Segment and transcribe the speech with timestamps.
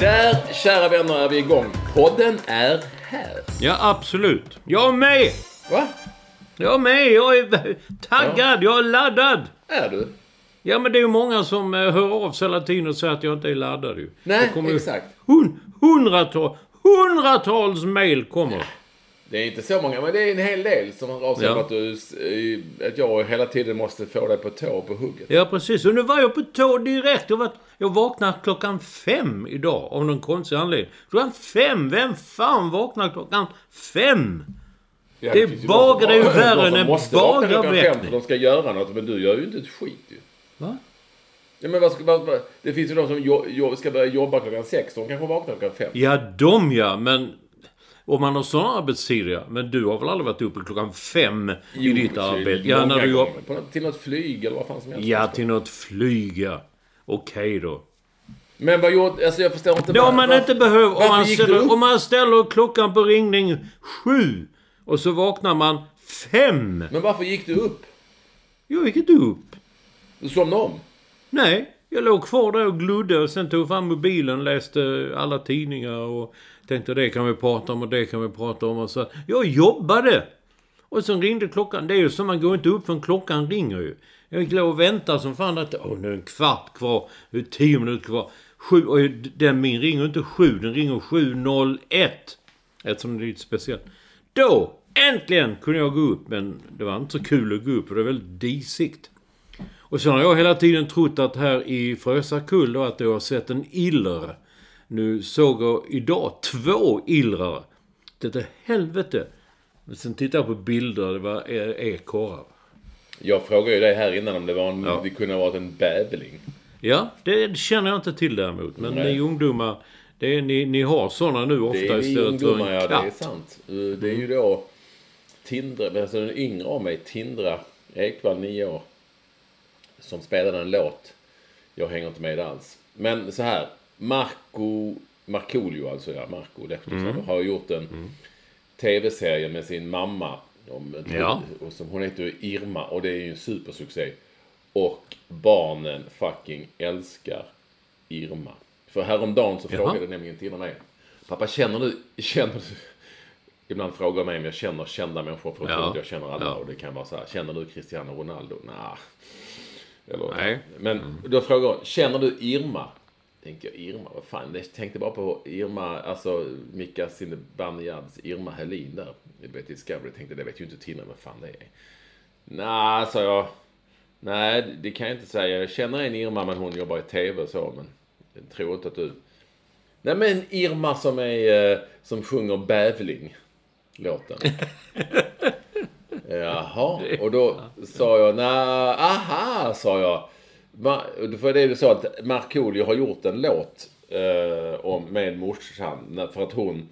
[0.00, 1.66] Där, kära vänner, är vi igång.
[1.94, 3.40] Podden är här.
[3.60, 4.58] Ja, absolut.
[4.64, 5.30] Jag med!
[5.70, 5.88] Va?
[6.56, 7.12] Jag med!
[7.12, 7.76] Jag är
[8.08, 9.40] taggad, jag är laddad!
[9.68, 10.08] Är du?
[10.62, 13.12] Ja, men det är ju många som eh, hör av sig hela tiden och säger
[13.12, 14.10] att jag inte är laddad ju.
[14.22, 15.04] Nej, ju exakt.
[15.26, 18.64] Hun, hundratals, hundratals mail kommer.
[19.30, 21.44] Det är inte så många, men det är en hel del som har av sig
[21.44, 21.60] Ja.
[21.60, 21.92] att, du,
[22.86, 25.26] att jag hela tiden måste få dig på tå på hugget.
[25.30, 25.84] Ja, precis.
[25.84, 27.24] Och nu var jag på tå direkt.
[27.30, 30.90] Jag, var, jag vaknade klockan fem idag av någon konstig anledning.
[31.10, 31.88] Klockan fem?
[31.88, 33.46] Vem fan vaknar klockan
[33.92, 34.44] fem?
[35.20, 38.04] Ja, det finns ju bagar de som- är ju värre än en bagarväckning.
[38.04, 40.16] för de ska göra något, men du gör ju inte ett skit ju.
[40.58, 40.76] Va?
[41.58, 44.40] Ja, men vad ska, vad, det finns ju de som jo, jo, ska börja jobba
[44.40, 45.90] klockan sex, de kanske vaknar klockan fem.
[45.92, 47.28] Ja, de ja, men...
[48.10, 49.42] Om man har sådana arbetstider, ja.
[49.48, 52.68] Men du har väl aldrig varit uppe klockan fem i ditt arbete?
[52.68, 53.72] Ja, när du gånger.
[53.72, 55.08] till något flyg eller vad fan som helst.
[55.08, 56.62] Ja, till något flyg, ja.
[57.04, 57.82] Okej då.
[58.56, 59.26] Men vad gjorde...
[59.26, 59.92] Alltså jag förstår inte...
[59.92, 60.96] Var- om man varför- inte behöver...
[60.96, 64.46] Om man, ställer, om man ställer klockan på ringning sju
[64.84, 65.78] och så vaknar man
[66.30, 66.84] fem.
[66.90, 67.86] Men varför gick du upp?
[68.66, 69.56] Jag gick inte upp.
[70.18, 70.72] Du somnade om?
[71.30, 75.98] Nej, jag låg kvar där och glodde och sen tog fram mobilen, läste alla tidningar
[75.98, 76.34] och
[76.70, 79.06] tänkte det kan vi prata om och det kan vi prata om och så.
[79.26, 80.26] Jag jobbade!
[80.80, 81.86] Och sen ringde klockan.
[81.86, 83.96] Det är ju så man går inte upp förrän klockan ringer ju.
[84.28, 87.42] Jag gick och väntade som fan att åh, nu är en kvart kvar, nu är
[87.42, 88.30] tio minuter kvar.
[88.56, 92.08] Sju, och den min ringer inte sju, den ringer 7.01.
[92.84, 93.82] Eftersom det är lite speciellt.
[94.32, 97.88] Då, äntligen kunde jag gå upp, men det var inte så kul att gå upp
[97.88, 99.10] för det var väldigt disigt.
[99.78, 103.20] Och sen har jag hela tiden trott att här i Frösakull då att jag har
[103.20, 104.36] sett en iller.
[104.92, 107.62] Nu såg jag idag två illrar.
[108.18, 109.26] Det är helvete.
[109.84, 112.44] Men sen tittade jag på bilder, det var ekorrar.
[113.18, 114.82] Jag frågade ju dig här innan om det var en...
[114.82, 115.00] Ja.
[115.02, 116.40] Det kunde ha varit en bävling.
[116.80, 118.76] Ja, det känner jag inte till däremot.
[118.76, 119.12] Men Nej.
[119.12, 119.76] ni ungdomar,
[120.18, 122.80] det är, ni, ni har sådana nu ofta Det är istället för en ja.
[122.80, 123.02] katt.
[123.02, 123.58] Det är sant.
[123.70, 124.64] Uh, Det är ju då
[125.44, 127.60] Tindra, alltså den yngre av mig, Tindra
[127.94, 128.82] Ekvall, nio år.
[129.98, 131.12] Som spelade en låt.
[131.74, 132.78] Jag hänger inte med alls.
[132.94, 133.66] Men så här.
[134.04, 134.94] Marco,
[135.26, 137.24] Markoolio alltså ja, Marco Lehtosalo Mm.
[137.26, 138.10] har gjort en
[138.76, 140.38] tv-serie med sin mamma.
[140.68, 141.42] Om, Ja.
[141.60, 144.12] och som, hon heter Irma och det är ju en supersuccé.
[144.72, 147.44] Och barnen fucking älskar
[148.08, 148.52] Irma.
[148.86, 149.76] För häromdagen så Jaha.
[149.76, 150.74] frågade nämligen Tina mig.
[151.28, 152.60] Pappa känner du, känner du,
[153.68, 155.92] ibland frågar mig om jag känner kända människor för att Ja.
[155.96, 156.44] jag känner alla.
[156.44, 156.54] Ja.
[156.54, 158.56] Och det kan vara så här, känner du Cristiano Ronaldo?
[158.64, 158.98] Nah.
[160.06, 160.58] Eller, Nej.
[160.78, 162.88] Men då frågar hon, känner du Irma?
[163.42, 164.50] Tänkte jag, Irma, vad fan?
[164.54, 169.14] Jag tänkte bara på Irma, alltså Mika Zinebanyads Irma Helin där.
[169.42, 170.10] I Discovery.
[170.16, 171.68] Tänkte, det vet ju inte Tina vad fan det är.
[172.44, 173.46] Nej, sa jag.
[174.20, 175.58] Nej, det kan jag inte säga.
[175.58, 177.72] Jag känner en Irma, men hon jobbar i TV och så.
[177.76, 177.86] Men
[178.34, 179.12] jag tror inte att du...
[180.02, 181.72] Nej, men Irma som är...
[181.72, 183.36] eh, Som sjunger Bävling.
[183.96, 184.38] Låten.
[186.28, 188.46] Jaha, och då sa jag, nej,
[188.98, 190.28] aha, sa jag.
[191.40, 196.28] För det är ju så att Markoolio har gjort en låt eh, om, med morsan
[196.32, 196.88] för att hon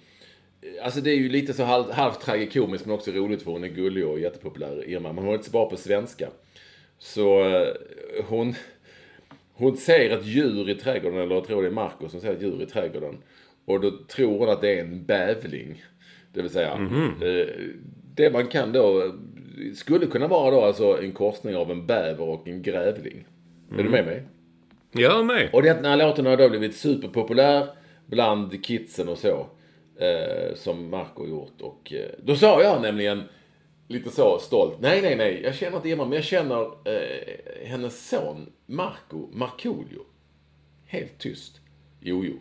[0.83, 3.67] Alltså det är ju lite så halv, halvt tragikomiskt men också roligt för hon är
[3.67, 5.13] gullig och jättepopulär, Irma.
[5.13, 6.29] Men hon är inte så bra på svenska.
[6.97, 7.67] Så eh,
[8.27, 8.55] hon,
[9.53, 12.41] hon ser ett djur i trädgården, eller jag tror det är Marco som ser ett
[12.41, 13.17] djur i trädgården.
[13.65, 15.83] Och då tror hon att det är en bävling.
[16.33, 16.73] Det vill säga,
[17.21, 17.47] eh,
[18.15, 19.11] det man kan då, eh,
[19.75, 23.25] skulle kunna vara då alltså en korsning av en bäver och en grävling.
[23.71, 24.23] Är du med mig?
[24.91, 25.49] Jag är med.
[25.53, 27.67] Och den här låten har då blivit superpopulär
[28.05, 29.47] bland kidsen och så.
[29.99, 31.61] Eh, som Marco gjort.
[31.61, 33.23] Och eh, då sa jag nämligen
[33.87, 34.75] lite så stolt.
[34.79, 35.41] Nej, nej, nej.
[35.43, 40.01] Jag känner inte Irma, men jag känner eh, hennes son Marco Markoolio.
[40.85, 41.59] Helt tyst.
[41.99, 42.39] Jo, jo.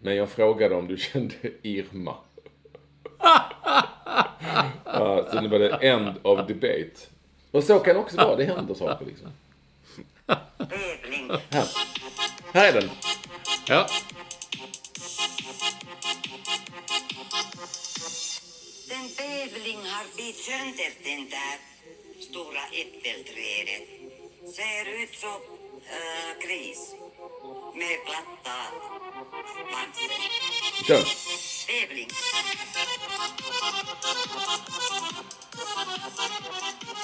[0.00, 2.14] Men jag frågade om du kände Irma.
[5.32, 7.00] så nu var det end of debate.
[7.50, 8.36] Och så kan det också vara.
[8.36, 9.28] Det händer saker liksom.
[10.68, 11.30] Tävling.
[11.50, 11.66] Här.
[12.52, 12.90] Här är den.
[13.66, 13.86] Ja.
[18.88, 21.56] Den tävling har bitit sönder den där
[22.20, 23.88] stora äppelträdet.
[24.56, 25.40] Ser ut som
[25.86, 26.94] äh, gris.
[27.74, 28.56] Med platta
[29.70, 30.10] svansen.
[30.86, 31.04] Kör.
[31.66, 32.08] Tävling.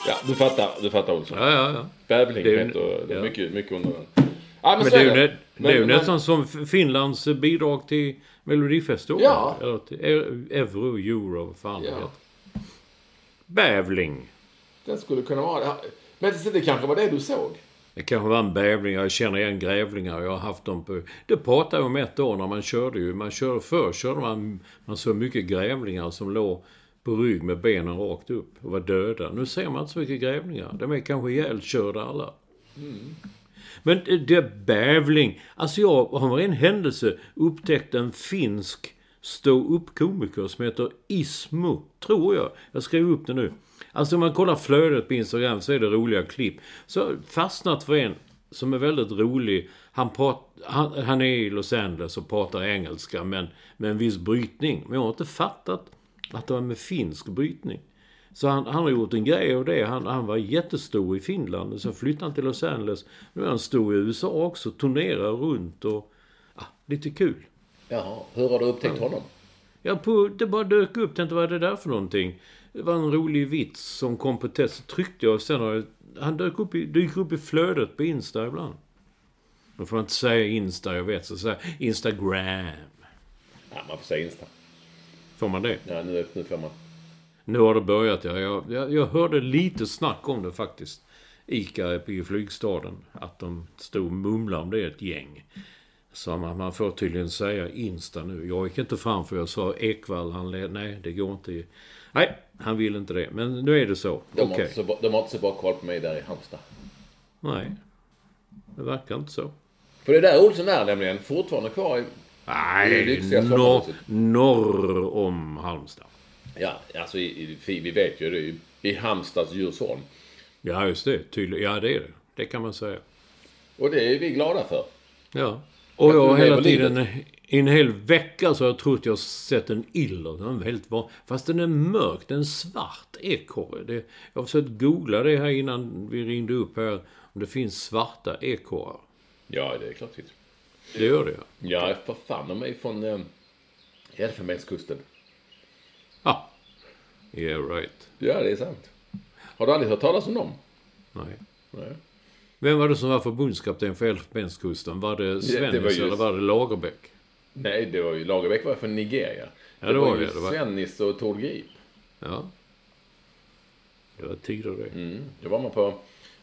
[0.09, 0.71] Ja, du fattar.
[0.83, 1.39] Du fattar Olsson.
[1.39, 1.87] Ja, ja, ja.
[2.09, 3.15] Bävling Det är ju- heter det.
[3.15, 3.23] är ja.
[3.23, 4.07] Mycket, mycket under den.
[4.15, 4.25] Ja,
[4.63, 8.15] men, Men det är ju, nä, det är ju Men- nästan som Finlands bidrag till
[8.45, 9.25] Melodifestivalen.
[9.31, 9.57] Ja.
[9.63, 11.95] Eller till E- Euro, Euro, vad fan det Ja.
[11.95, 12.11] heter.
[13.47, 14.29] Bävling.
[14.85, 15.71] Den skulle kunna vara det.
[16.19, 17.51] Men det, det kanske var det du såg?
[17.95, 18.95] Det kanske var en bävling.
[18.95, 20.21] Jag känner igen grävlingar.
[20.23, 21.01] Jag har haft dem på...
[21.27, 23.15] Det pratade jag om ett år när man körde ju.
[23.15, 24.61] Man körde förr körde man...
[24.85, 26.65] Man såg mycket grävlingar som låg
[27.07, 29.33] på rygg med benen rakt upp och var döda.
[29.33, 30.77] Nu ser man inte så mycket grävlingar.
[30.79, 32.35] De är kanske ihjälkörda alla.
[33.83, 35.41] Men det- det är bävling.
[35.55, 42.51] Alltså jag har en händelse upptäckt en finsk stå-upp-komiker som heter Ismo, tror jag.
[42.73, 43.53] Jag skrev upp det nu.
[43.93, 46.57] Alltså om man kollar flödet på Instagram så är det roliga klipp.
[46.87, 48.15] Så fastnat för en
[48.51, 49.69] som är väldigt rolig.
[49.93, 54.19] Han, prat, han, han är i Los Angeles och pratar engelska men med en viss
[54.19, 54.83] brytning.
[54.87, 55.91] Men jag har inte fattat
[56.33, 57.81] att det var med finsk brytning.
[58.33, 59.85] Så han, han har gjort en grej av det.
[59.85, 61.81] Han, han var jättestor i Finland.
[61.81, 63.05] Så flyttade han till Los Angeles.
[63.33, 64.71] Nu är han stor i USA också.
[64.71, 66.13] Turnerar runt och...
[66.57, 67.47] Ja, lite kul.
[67.89, 68.19] Jaha.
[68.35, 69.23] Hur har du upptäckt honom?
[69.83, 71.15] Ja, på, det bara dök upp.
[71.15, 72.41] Tänkte, vad är det där för någonting?
[72.73, 74.75] Det var en rolig vits som kom på test.
[74.75, 75.85] Så tryckte jag och sen har jag,
[76.21, 78.75] Han dök upp, i, dyker upp i flödet på Insta ibland.
[79.77, 81.27] Nu får man inte säga Insta, jag vet.
[81.27, 82.67] Så säger Instagram.
[83.71, 84.47] Ja, man får säga Insta.
[85.37, 85.79] Får man det?
[85.85, 86.71] Ja, nu, nu får man.
[87.45, 88.39] Nu har det börjat, ja.
[88.39, 91.03] Jag, jag, jag hörde lite snack om det faktiskt.
[91.47, 92.97] Ica i flygstaden.
[93.13, 95.45] Att de stod och mumlade om det är ett gäng.
[96.13, 98.49] Så man, man får tydligen säga Insta nu.
[98.49, 101.63] Jag gick inte fram för jag sa Ekvall, han led, Nej, det går inte.
[102.13, 103.29] Nej, han vill inte det.
[103.33, 104.21] Men nu är det så.
[104.33, 104.55] De, Okej.
[104.57, 106.61] har inte så, bra- de har inte så bra koll på mig där i Halmstad.
[107.41, 107.71] Nej.
[108.77, 109.51] Det verkar inte så.
[110.05, 112.05] För det där Olsson är nämligen fortfarande kvar i...
[112.47, 116.07] Nej, norr, norr om Halmstad.
[116.55, 118.39] Ja, alltså i, i, vi vet ju det.
[118.39, 120.01] ju I Halmstads Djursholm.
[120.61, 121.31] Ja, just det.
[121.31, 121.63] Tydligt.
[121.63, 122.13] Ja, det är det.
[122.35, 122.99] Det kan man säga.
[123.79, 124.85] Och det är vi glada för.
[125.33, 125.61] Ja.
[125.97, 127.07] Och jag har hela tiden,
[127.49, 130.39] i en hel vecka så har jag trott jag sett en iller.
[130.39, 131.09] Den väldigt van.
[131.27, 134.03] Fast den är mörk, den är svart ekorre.
[134.33, 137.01] Jag har försökt googla det här innan vi ringde upp här.
[137.33, 138.97] Om det finns svarta ekorrar.
[139.47, 140.33] Ja, det är klart det finns.
[140.95, 141.89] Det gör det ja.
[141.89, 142.49] Ja, för fan.
[142.49, 143.21] De är från eh,
[144.17, 144.99] Elfenbenskusten.
[146.23, 146.37] Ah.
[147.33, 148.09] Yeah right.
[148.19, 148.91] Ja, det är sant.
[149.37, 150.53] Har du aldrig hört talas om dem?
[151.13, 151.25] Nej.
[151.71, 151.93] Nej.
[152.59, 155.01] Vem var det som var förbundskapten för Elfenbenskusten?
[155.01, 157.13] Var det Svennis var eller var det Lagerbäck?
[157.53, 159.49] Nej, det var ju Lagerbäck var från Nigeria.
[159.81, 161.67] Ja, det var ju det, det var- Svennis och Tord Grip.
[162.19, 162.51] Ja.
[164.17, 165.01] Det var tider det.
[165.01, 165.23] Mm.
[165.43, 165.99] Då var man på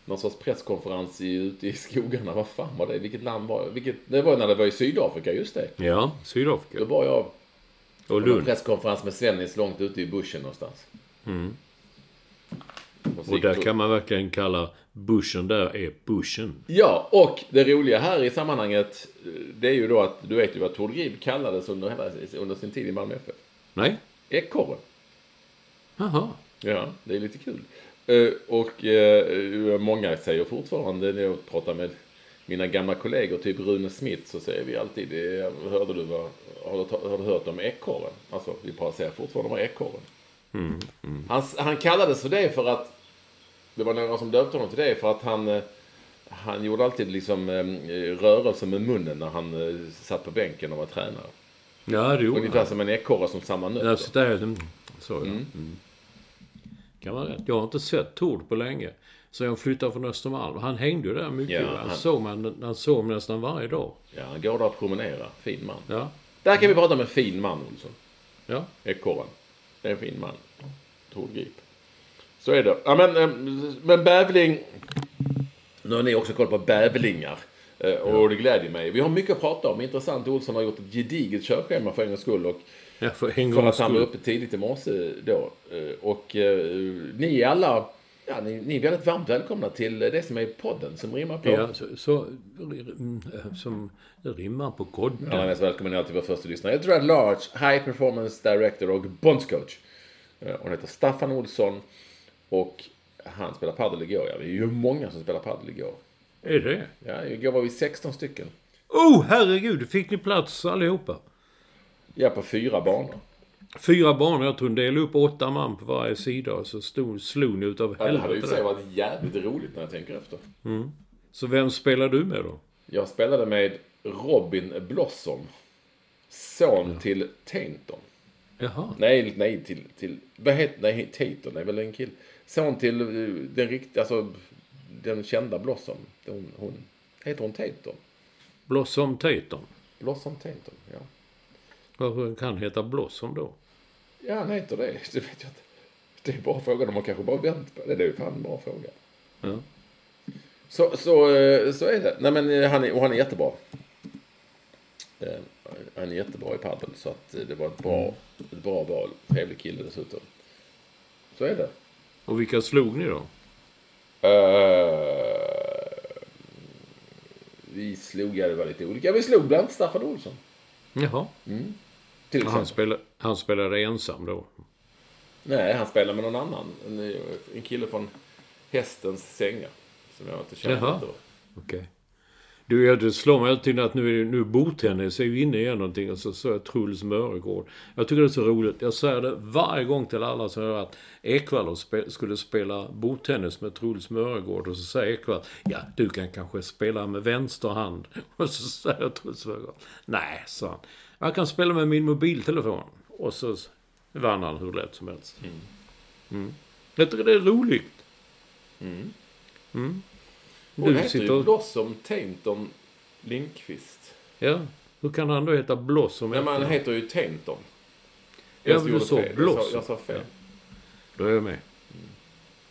[0.05, 2.33] någon sorts presskonferens i, ute i skogarna.
[2.33, 2.99] Vad fan var det?
[2.99, 3.71] Vilket land var det?
[3.71, 5.69] Vilket, det var när det var i Sydafrika, just det.
[5.75, 6.85] Ja, Då Sydafrika.
[6.85, 7.33] var jag Och
[8.07, 8.45] på Lund.
[8.45, 10.85] presskonferens med Svennis långt ute i bushen någonstans.
[13.17, 16.55] Och, så Och gick där då- kan man verkligen kalla bushen där är bushen.
[16.67, 19.07] Ja, och det roliga här i sammanhanget,
[19.55, 22.55] det är ju då att du vet ju vad Tord Grip kallades under, hela, under
[22.55, 23.35] sin tid i Malmö FF.
[23.73, 23.97] Nej?
[24.29, 24.77] Ekorren.
[25.97, 26.29] Jaha.
[26.59, 27.59] Ja, det är lite kul.
[28.07, 31.89] Eh, Och eh, många säger fortfarande, när jag pratar med
[32.45, 35.09] mina gamla kollegor, typ Rune Smith, så säger vi alltid,
[35.71, 36.29] hörde du vad,
[36.65, 38.11] har du, har du hört om ekorren?
[38.29, 40.01] Alltså, vi bara säger fortfarande om ekorren.
[41.29, 42.91] Han, han kallades för det för att,
[43.75, 45.61] det var några som döpte honom till det, för att han, eh,
[46.29, 47.63] han gjorde alltid liksom eh,
[48.21, 51.27] rörelser med munnen när han satt på bänken och var tränare.
[51.85, 54.03] Ja, det gjorde Ungefär som en ekorre som samlar Ja, nötter.
[54.03, 54.55] så där, mm,
[54.99, 55.19] så ja.
[55.19, 55.45] Mm.
[57.03, 57.41] Kan vara rätt.
[57.45, 58.89] Jag har inte sett Tord på länge.
[59.31, 60.57] Så jag flyttade från Östermalm.
[60.57, 61.61] Han hängde ju där mycket.
[61.61, 63.91] Ja, han, han- såg man, han såg mig nästan varje dag.
[64.15, 65.29] Ja, han går där och promenerar.
[65.41, 65.75] Fin man.
[65.87, 66.09] Ja.
[66.43, 67.91] Där kan vi prata om en fin man, Olsson.
[68.45, 68.65] Ja.
[68.83, 69.27] Ekorren.
[69.81, 70.31] Det är en fin man.
[71.13, 71.53] Tord Grip.
[72.39, 72.77] Så är det.
[72.85, 73.29] Ja, men, eh,
[73.83, 74.59] men bävling...
[75.81, 77.37] Nu har ni också koll på bävlingar.
[77.79, 78.91] Eh, Och det glädjer mig.
[78.91, 79.81] Vi har mycket att prata om.
[79.81, 80.27] Intressant.
[80.27, 82.45] Olsson har gjort ett gediget körschema för en gångs skull.
[82.45, 82.59] Och
[83.03, 85.51] Ja, för en för att han var uppe tidigt i morse då.
[85.71, 86.65] Eh, Och eh,
[87.17, 87.85] ni alla...
[88.25, 91.49] Ja, ni, ni är väldigt varmt välkomna till det som är podden som rimmar på.
[91.49, 92.15] Ja, så, så,
[92.59, 93.89] eh, som
[94.21, 95.29] rimmar på kodden.
[95.47, 96.73] Mest välkommen är alltid vår första lyssnare.
[96.73, 99.77] Jag tror att Large, High Performance Director och Bondscoach.
[100.59, 101.81] Hon heter Staffan Olsson.
[102.49, 102.83] Och
[103.25, 104.27] han spelar padel igår.
[104.29, 105.93] Ja, det är ju många som spelar padel igår.
[106.41, 106.81] Är det?
[107.05, 108.47] Ja, igår var vi 16 stycken.
[108.89, 109.89] Oh, herregud!
[109.89, 111.17] Fick ni plats allihopa?
[112.15, 113.15] Ja, på fyra banor.
[113.79, 117.21] Fyra barn, jag tror de delade upp åtta man på varje sida och så stod,
[117.21, 118.47] slog ni utav Ja, det hade ju helvete.
[118.47, 120.39] sig varit jävligt roligt när jag tänker efter.
[121.31, 122.59] Så vem spelar du med då?
[122.85, 125.39] Jag spelade med Robin Blossom.
[126.29, 127.99] Son till Tainton.
[128.57, 128.95] Jaha.
[128.97, 129.83] Nej, nej, till...
[129.99, 130.81] till vad heter...
[130.81, 132.09] Nej, Tainton är väl en kill.
[132.45, 133.07] Son till eh,
[133.55, 134.33] den riktiga, alltså
[135.03, 135.97] den kända Blossom.
[136.25, 136.73] Hon, hon,
[137.23, 137.95] heter hon Tainton?
[138.65, 139.59] Blossom Tatum.
[139.99, 140.99] Blossom Tainton, ja.
[141.97, 143.49] Varför kan heta Blossom då?
[144.19, 144.83] Ja, han heter det.
[145.11, 145.61] Det vet jag inte.
[146.21, 147.95] Det är bara frågan om man kanske bara vänt på det.
[147.95, 148.89] Det är ju fan en bra fråga.
[149.41, 149.57] Ja.
[150.69, 152.17] Så, så, eh, så är det.
[152.19, 153.51] Nej, men eh, han är, och han är jättebra.
[155.19, 155.27] Eh,
[155.95, 156.89] Han är jättebra i padel.
[156.95, 158.13] Så att det var ett bra,
[158.51, 159.09] ett bra val.
[159.27, 160.19] Trevlig kille dessutom.
[161.37, 161.69] Så är det.
[162.25, 163.21] Och vilka slog ni då?
[164.27, 165.87] Eh,
[167.73, 169.11] vi slog, ja det var lite olika.
[169.11, 170.33] Vi slog bland annat Staffan Olsson.
[170.93, 171.27] Jaha.
[172.29, 174.45] Till Han, spelar, han spelade ensam då?
[175.43, 176.65] Nej, han spelar med någon annan.
[176.87, 177.15] En,
[177.55, 178.09] en kille från
[178.71, 179.69] Hästens sängar.
[180.17, 180.95] Som jag inte känner Jaha.
[180.95, 181.09] efter.
[181.57, 181.87] Okej.
[182.73, 185.77] Du, ja, det slår mig alltid att nu är nu bordtennis är ju inne igen
[185.77, 187.67] någonting och så så jag Truls Mörgård.
[187.95, 188.81] Jag tycker det är så roligt.
[188.81, 193.61] Jag säger det varje gång till alla som hör att Ekwall spe, skulle spela bordtennis
[193.61, 198.07] med Truls Mörgård och så säger Ekwall ja, du kan kanske spela med vänster hand.
[198.35, 199.75] Och så säger Truls Mörgård
[200.05, 200.79] nej, sa han.
[201.19, 202.83] Jag kan spela med min mobiltelefon.
[203.07, 203.55] Och så
[204.11, 205.39] vann han hur lätt som helst.
[206.31, 206.53] Mm.
[206.95, 208.03] Jag tycker det är roligt.
[208.79, 209.13] Mm.
[210.75, 212.69] Hon Du heter sitter ju och- Blossom Tainton
[213.21, 214.13] Lindqvist.
[214.39, 214.59] Ja,
[215.01, 216.73] hur kan han då heta Blossom Men man efternamn?
[216.73, 217.57] heter ju Tainton.
[218.63, 219.19] Ja, Jag men du sa.
[219.19, 219.63] Jag Blossom.
[219.63, 220.21] sa, jag sa fel.
[221.17, 221.57] Då är jag med.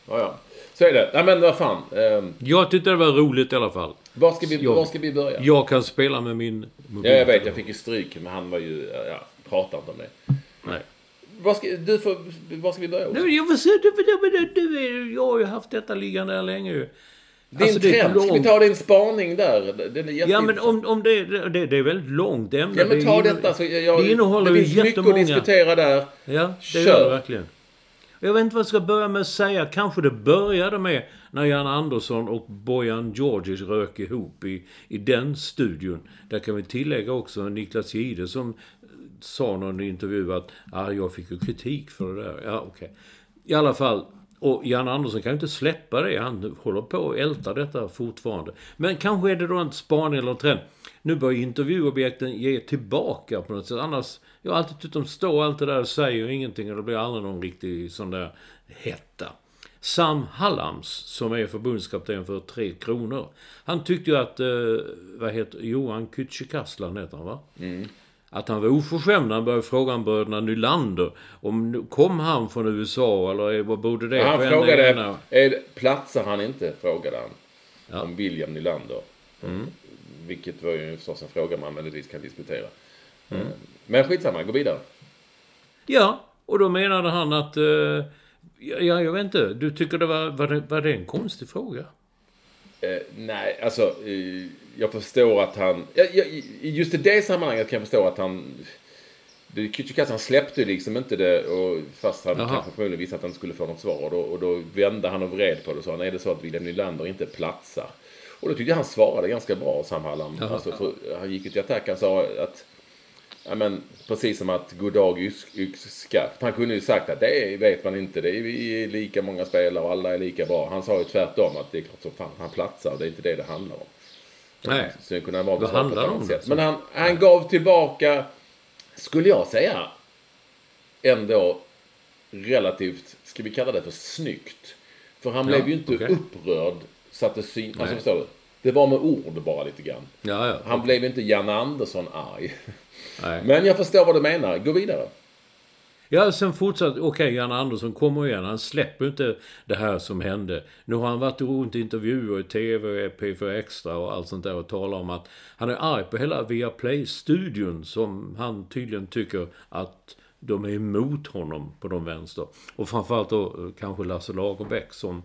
[0.09, 0.39] Ja, ja.
[0.75, 1.11] Så är det.
[1.15, 1.83] Nej, men vad fan.
[1.91, 3.95] Um, Jag tyckte det var roligt i alla fall.
[4.13, 5.41] var, ska vi, Jag- var ska vi börja?
[5.43, 7.11] Jag kan spela med min mobil.
[7.11, 7.47] Ja, jag vet.
[7.47, 8.17] Jag fick ju stryk.
[8.17, 8.91] Men han var ju...
[9.09, 10.35] Ja, pratar inte om det.
[10.63, 10.81] Nej.
[11.43, 12.17] Var ska, du får,
[12.57, 13.09] var ska vi börja?
[13.09, 13.93] Nej, jag vill du,
[14.31, 16.87] du, du, du, jag har ju haft detta liggande här länge.
[17.55, 18.15] Din Alltså, det är trend.
[18.21, 18.47] Ska vi långt.
[18.47, 19.89] ta din spaning där?
[19.95, 22.75] Den är Ja, men om, om det, det, det är väldigt långt ämne.
[22.79, 23.55] Ja, men Det ta inne- detta.
[23.55, 26.05] Så jag, det innehåller det finns mycket att jättemånga- diskutera där.
[26.25, 26.81] Ja, det Kör.
[26.81, 27.45] gör det verkligen.
[28.21, 29.65] Jag vet inte vad jag ska börja med att säga.
[29.67, 35.37] Kanske det började med när Jan Andersson och Bojan Djordjic rök ihop i, i den
[35.37, 36.01] studion.
[36.31, 38.55] Där kan vi tillägga också Niklas Jihde som
[39.21, 42.41] sa någon intervju att ah, jag fick ju kritik för det där.
[42.45, 42.93] Ja, okej.
[43.45, 44.05] I alla fall.
[44.43, 46.19] Och Jan Andersson kan ju inte släppa det.
[46.19, 48.53] Han håller på och ältar detta fortfarande.
[48.77, 50.61] Men kanske är det då en spaning eller en trend.
[51.03, 53.79] Nu börjar intervjuobjekten ge tillbaka på något sätt.
[53.79, 56.83] Annars, jag har alltid tyckt de står allt det där och säger ingenting och det
[56.83, 58.33] blir aldrig någon riktig sån där
[58.67, 59.27] hetta.
[59.81, 63.29] Sam Hallams, som är förbundskapten för Tre Kronor.
[63.65, 64.47] Han tyckte ju att, eh,
[65.15, 67.39] vad heter Johan Kücükaslan heter han va?
[67.59, 67.89] Mm.
[68.35, 71.11] Att han var oförskämd när han började fråga om bröderna Nylander.
[71.41, 76.41] Om, kom han från USA eller vad bodde det Han frågade, ena- är, platsar han
[76.41, 76.73] inte?
[76.81, 77.31] Frågade han.
[77.91, 78.03] Ja.
[78.03, 79.01] Om William Nylander.
[80.27, 82.67] Vilket var ju förstås en fråga man möjligtvis kan diskutera.
[83.31, 83.47] Mm.
[83.87, 84.79] Men skitsamma, gå vidare.
[85.87, 87.57] Ja, och då menade han att...
[87.57, 87.63] Eh,
[88.59, 89.55] ja, jag vet inte.
[89.55, 91.85] Du tycker det var, var, det, var det en konstig fråga?
[92.83, 94.47] Eh, nej, alltså eh,
[94.77, 95.87] jag förstår att han...
[95.95, 96.25] Ja, ja,
[96.61, 98.55] just i det sammanhanget kan jag förstå att han...
[99.55, 102.49] Kücükaslan släppte liksom inte det och fast han Jaha.
[102.49, 104.05] kanske förmodligen visste att han skulle få något svar.
[104.05, 106.31] Och då, och då vände han och vred på det och sa, är det så
[106.31, 107.91] att William Nylander inte platsar?
[108.41, 110.39] Och då tyckte jag han svarade ganska bra, Sam Hallam.
[110.51, 112.65] Alltså, han gick ut i attack, han sa att
[113.45, 116.43] Ja, men precis som att god dag yx- yxskaft.
[116.43, 118.21] Han kunde ju sagt att det vet man inte.
[118.21, 120.69] Det är, vi är lika många spelare och alla är lika bra.
[120.71, 122.97] Han sa ju tvärtom att det är klart som fan han platsar.
[122.99, 123.87] Det är inte det det handlar om.
[124.65, 124.91] Nej.
[125.03, 126.47] Så kunde han vara Vad handlar det om sätt.
[126.47, 128.25] Men han, han gav tillbaka,
[128.95, 129.89] skulle jag säga,
[131.03, 131.61] ändå
[132.31, 134.75] relativt, ska vi kalla det för snyggt.
[135.21, 136.09] För han blev ju inte okej.
[136.09, 136.77] upprörd
[137.11, 137.81] så att det syn...
[137.81, 138.27] Alltså förstår du?
[138.63, 140.03] Det var med ord bara lite grann.
[140.23, 140.59] Ja, ja.
[140.65, 142.55] Han blev inte Janne Andersson arg.
[143.23, 143.43] Nej.
[143.45, 144.59] Men jag förstår vad du menar.
[144.59, 145.09] Gå vidare.
[146.15, 148.45] Ja, sen fortsatte, okej, Jan Andersson kommer igen.
[148.45, 150.65] Han släpper inte det här som hände.
[150.85, 154.55] Nu har han varit runt i intervjuer i TV, P4 Extra och allt sånt där
[154.55, 160.17] och talar om att han är arg på hela Viaplay-studion som han tydligen tycker att
[160.41, 162.47] de är emot honom på de vänster.
[162.77, 165.23] Och framförallt då eh, kanske Lasse Lagerbäck som